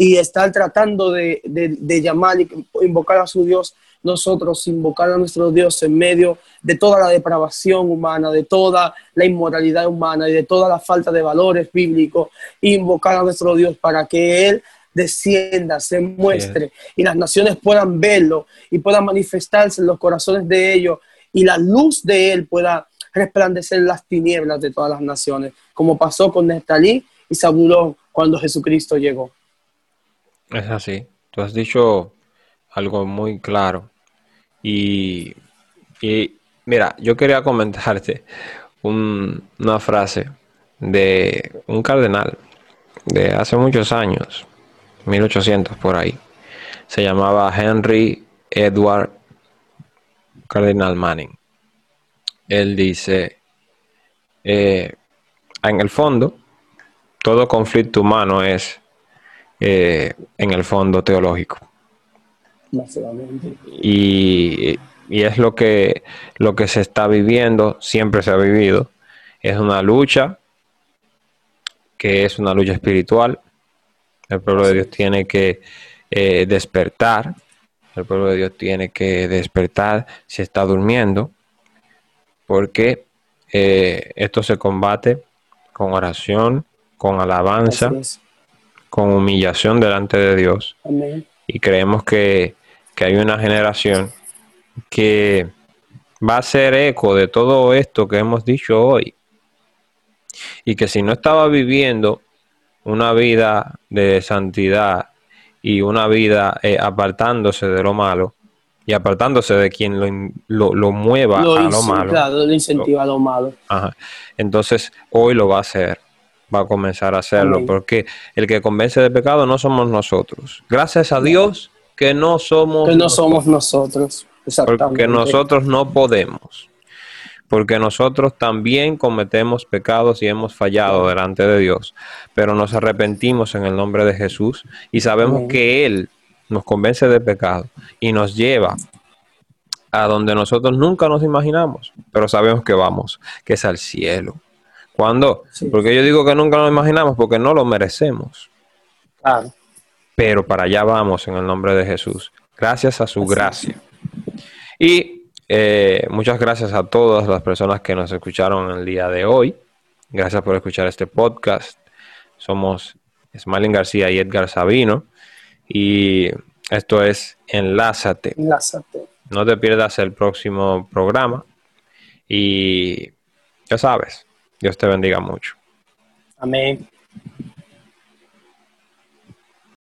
y 0.00 0.16
estar 0.16 0.50
tratando 0.50 1.10
de, 1.10 1.42
de, 1.44 1.76
de 1.78 2.00
llamar 2.00 2.40
y 2.40 2.48
invocar 2.80 3.18
a 3.18 3.26
su 3.26 3.44
Dios, 3.44 3.74
nosotros 4.02 4.66
invocar 4.66 5.10
a 5.12 5.18
nuestro 5.18 5.50
Dios 5.50 5.82
en 5.82 5.98
medio 5.98 6.38
de 6.62 6.74
toda 6.74 7.00
la 7.00 7.08
depravación 7.08 7.90
humana, 7.90 8.30
de 8.30 8.44
toda 8.44 8.94
la 9.14 9.26
inmoralidad 9.26 9.86
humana 9.86 10.26
y 10.26 10.32
de 10.32 10.42
toda 10.42 10.70
la 10.70 10.78
falta 10.78 11.12
de 11.12 11.20
valores 11.20 11.70
bíblicos, 11.70 12.28
invocar 12.62 13.16
a 13.16 13.22
nuestro 13.22 13.54
Dios 13.54 13.76
para 13.76 14.06
que 14.06 14.48
Él 14.48 14.62
descienda, 14.94 15.78
se 15.80 16.00
muestre 16.00 16.72
y 16.96 17.02
las 17.02 17.14
naciones 17.14 17.58
puedan 17.62 18.00
verlo 18.00 18.46
y 18.70 18.78
puedan 18.78 19.04
manifestarse 19.04 19.82
en 19.82 19.86
los 19.86 19.98
corazones 19.98 20.48
de 20.48 20.72
ellos 20.72 20.98
y 21.30 21.44
la 21.44 21.58
luz 21.58 22.02
de 22.02 22.32
Él 22.32 22.46
pueda 22.46 22.88
resplandecer 23.12 23.82
las 23.82 24.06
tinieblas 24.06 24.62
de 24.62 24.70
todas 24.70 24.92
las 24.92 25.02
naciones, 25.02 25.52
como 25.74 25.98
pasó 25.98 26.32
con 26.32 26.46
Nestalí 26.46 27.04
y 27.28 27.34
Zabulón 27.34 27.98
cuando 28.12 28.38
Jesucristo 28.38 28.96
llegó. 28.96 29.30
Es 30.50 30.68
así. 30.68 31.06
Tú 31.30 31.42
has 31.42 31.54
dicho 31.54 32.14
algo 32.70 33.06
muy 33.06 33.40
claro. 33.40 33.90
Y, 34.62 35.34
mira, 36.66 36.94
yo 36.98 37.16
quería 37.16 37.42
comentarte 37.42 38.24
una 38.82 39.78
frase 39.78 40.30
de 40.78 41.62
un 41.66 41.82
cardenal 41.82 42.36
de 43.04 43.32
hace 43.32 43.56
muchos 43.56 43.92
años, 43.92 44.46
1800 45.06 45.76
por 45.76 45.96
ahí. 45.96 46.18
Se 46.86 47.02
llamaba 47.02 47.52
Henry 47.56 48.24
Edward 48.50 49.10
Cardinal 50.48 50.96
Manning. 50.96 51.38
Él 52.48 52.74
dice, 52.74 53.38
eh, 54.42 54.92
en 55.62 55.80
el 55.80 55.88
fondo, 55.88 56.36
todo 57.22 57.46
conflicto 57.46 58.00
humano 58.00 58.42
es 58.42 58.79
eh, 59.60 60.14
en 60.38 60.52
el 60.52 60.64
fondo 60.64 61.04
teológico. 61.04 61.58
Y, 63.82 64.78
es 65.10 65.38
lo 65.38 65.54
que, 65.54 66.02
lo 66.36 66.54
que 66.54 66.68
se 66.68 66.80
está 66.80 67.08
viviendo, 67.08 67.76
siempre 67.80 68.22
se 68.22 68.30
ha 68.30 68.36
vivido. 68.36 68.90
Es 69.42 69.58
una 69.58 69.82
lucha 69.82 70.38
que 71.98 72.24
es 72.24 72.38
una 72.38 72.54
lucha 72.54 72.72
espiritual. 72.72 73.40
El 74.28 74.40
pueblo 74.40 74.66
de 74.66 74.74
Dios 74.74 74.90
tiene 74.90 75.26
que 75.26 75.60
eh, 76.10 76.46
despertar. 76.46 77.34
El 77.96 78.04
pueblo 78.06 78.26
de 78.28 78.36
Dios 78.36 78.56
tiene 78.56 78.90
que 78.90 79.28
despertar 79.28 80.06
si 80.26 80.42
está 80.42 80.62
durmiendo. 80.62 81.30
Porque 82.46 83.04
eh, 83.52 84.12
esto 84.14 84.42
se 84.42 84.56
combate 84.56 85.22
con 85.72 85.92
oración, 85.92 86.64
con 86.96 87.20
alabanza, 87.20 87.90
con 88.90 89.12
humillación 89.12 89.80
delante 89.80 90.18
de 90.18 90.36
Dios. 90.36 90.76
Y 91.46 91.58
creemos 91.58 92.04
que 92.04 92.54
que 93.00 93.06
hay 93.06 93.16
una 93.16 93.38
generación 93.38 94.12
que 94.90 95.48
va 96.22 96.36
a 96.36 96.42
ser 96.42 96.74
eco 96.74 97.14
de 97.14 97.28
todo 97.28 97.72
esto 97.72 98.06
que 98.06 98.18
hemos 98.18 98.44
dicho 98.44 98.78
hoy. 98.78 99.14
Y 100.66 100.76
que 100.76 100.86
si 100.86 101.00
no 101.00 101.12
estaba 101.12 101.48
viviendo 101.48 102.20
una 102.84 103.14
vida 103.14 103.78
de 103.88 104.20
santidad 104.20 105.08
y 105.62 105.80
una 105.80 106.08
vida 106.08 106.60
eh, 106.62 106.76
apartándose 106.78 107.68
de 107.68 107.82
lo 107.82 107.94
malo 107.94 108.34
y 108.84 108.92
apartándose 108.92 109.54
de 109.54 109.70
quien 109.70 110.34
lo, 110.48 110.74
lo, 110.74 110.92
mueva 110.92 111.40
a 111.40 111.70
lo 111.70 111.82
malo. 111.82 112.10
Claro, 112.10 112.44
lo 112.44 112.52
incentiva 112.52 113.04
a 113.04 113.06
lo 113.06 113.18
malo. 113.18 113.54
Entonces 114.36 114.92
hoy 115.08 115.32
lo 115.32 115.48
va 115.48 115.56
a 115.56 115.60
hacer, 115.60 116.00
va 116.54 116.60
a 116.60 116.66
comenzar 116.66 117.14
a 117.14 117.18
hacerlo, 117.18 117.64
porque 117.66 118.06
el 118.34 118.46
que 118.46 118.60
convence 118.60 119.00
de 119.00 119.10
pecado 119.10 119.46
no 119.46 119.58
somos 119.58 119.88
nosotros. 119.88 120.62
Gracias 120.68 121.12
a 121.12 121.20
Dios 121.20 121.70
que 121.96 122.14
no 122.14 122.38
somos 122.38 122.88
que 122.88 122.94
no 122.94 123.04
nosotros. 123.04 123.14
somos 123.14 123.46
nosotros. 123.46 124.26
Porque 124.66 125.06
nosotros 125.06 125.64
no 125.64 125.92
podemos. 125.92 126.68
Porque 127.48 127.78
nosotros 127.78 128.38
también 128.38 128.96
cometemos 128.96 129.64
pecados 129.64 130.22
y 130.22 130.28
hemos 130.28 130.54
fallado 130.54 131.08
delante 131.08 131.46
de 131.46 131.58
Dios. 131.58 131.94
Pero 132.34 132.54
nos 132.54 132.74
arrepentimos 132.74 133.54
en 133.54 133.66
el 133.66 133.76
nombre 133.76 134.04
de 134.04 134.14
Jesús 134.14 134.64
y 134.92 135.00
sabemos 135.00 135.42
que 135.48 135.84
Él 135.84 136.08
nos 136.48 136.64
convence 136.64 137.08
de 137.08 137.20
pecado 137.20 137.66
y 137.98 138.12
nos 138.12 138.36
lleva 138.36 138.76
a 139.90 140.06
donde 140.06 140.34
nosotros 140.34 140.76
nunca 140.76 141.08
nos 141.08 141.22
imaginamos, 141.22 141.92
pero 142.12 142.28
sabemos 142.28 142.62
que 142.62 142.72
vamos, 142.72 143.20
que 143.44 143.54
es 143.54 143.64
al 143.64 143.78
cielo. 143.78 144.36
¿Cuándo? 145.00 145.44
Porque 145.70 145.94
yo 145.94 146.02
digo 146.02 146.24
que 146.24 146.34
nunca 146.34 146.58
nos 146.58 146.68
imaginamos 146.68 147.16
porque 147.16 147.38
no 147.38 147.54
lo 147.54 147.64
merecemos. 147.64 148.50
Claro 149.22 149.52
pero 150.20 150.46
para 150.46 150.64
allá 150.64 150.84
vamos 150.84 151.26
en 151.28 151.36
el 151.36 151.46
nombre 151.46 151.74
de 151.74 151.86
Jesús, 151.86 152.30
gracias 152.54 153.00
a 153.00 153.06
su 153.06 153.24
gracia. 153.24 153.74
Y 154.78 155.30
eh, 155.48 156.06
muchas 156.10 156.38
gracias 156.38 156.74
a 156.74 156.82
todas 156.82 157.26
las 157.26 157.40
personas 157.40 157.80
que 157.80 157.94
nos 157.94 158.12
escucharon 158.12 158.70
el 158.70 158.84
día 158.84 159.08
de 159.08 159.24
hoy. 159.24 159.56
Gracias 160.10 160.42
por 160.42 160.56
escuchar 160.56 160.86
este 160.88 161.06
podcast. 161.06 161.78
Somos 162.36 162.98
Smalin 163.34 163.72
García 163.72 164.10
y 164.10 164.18
Edgar 164.18 164.46
Sabino. 164.50 165.06
Y 165.66 166.28
esto 166.68 167.02
es 167.02 167.38
Enlázate. 167.46 168.34
Enlázate. 168.36 169.06
No 169.30 169.46
te 169.46 169.56
pierdas 169.56 169.98
el 170.00 170.12
próximo 170.12 170.86
programa. 170.92 171.46
Y 172.28 173.10
ya 173.70 173.78
sabes, 173.78 174.26
Dios 174.60 174.76
te 174.76 174.86
bendiga 174.86 175.20
mucho. 175.20 175.56
Amén. 176.38 176.86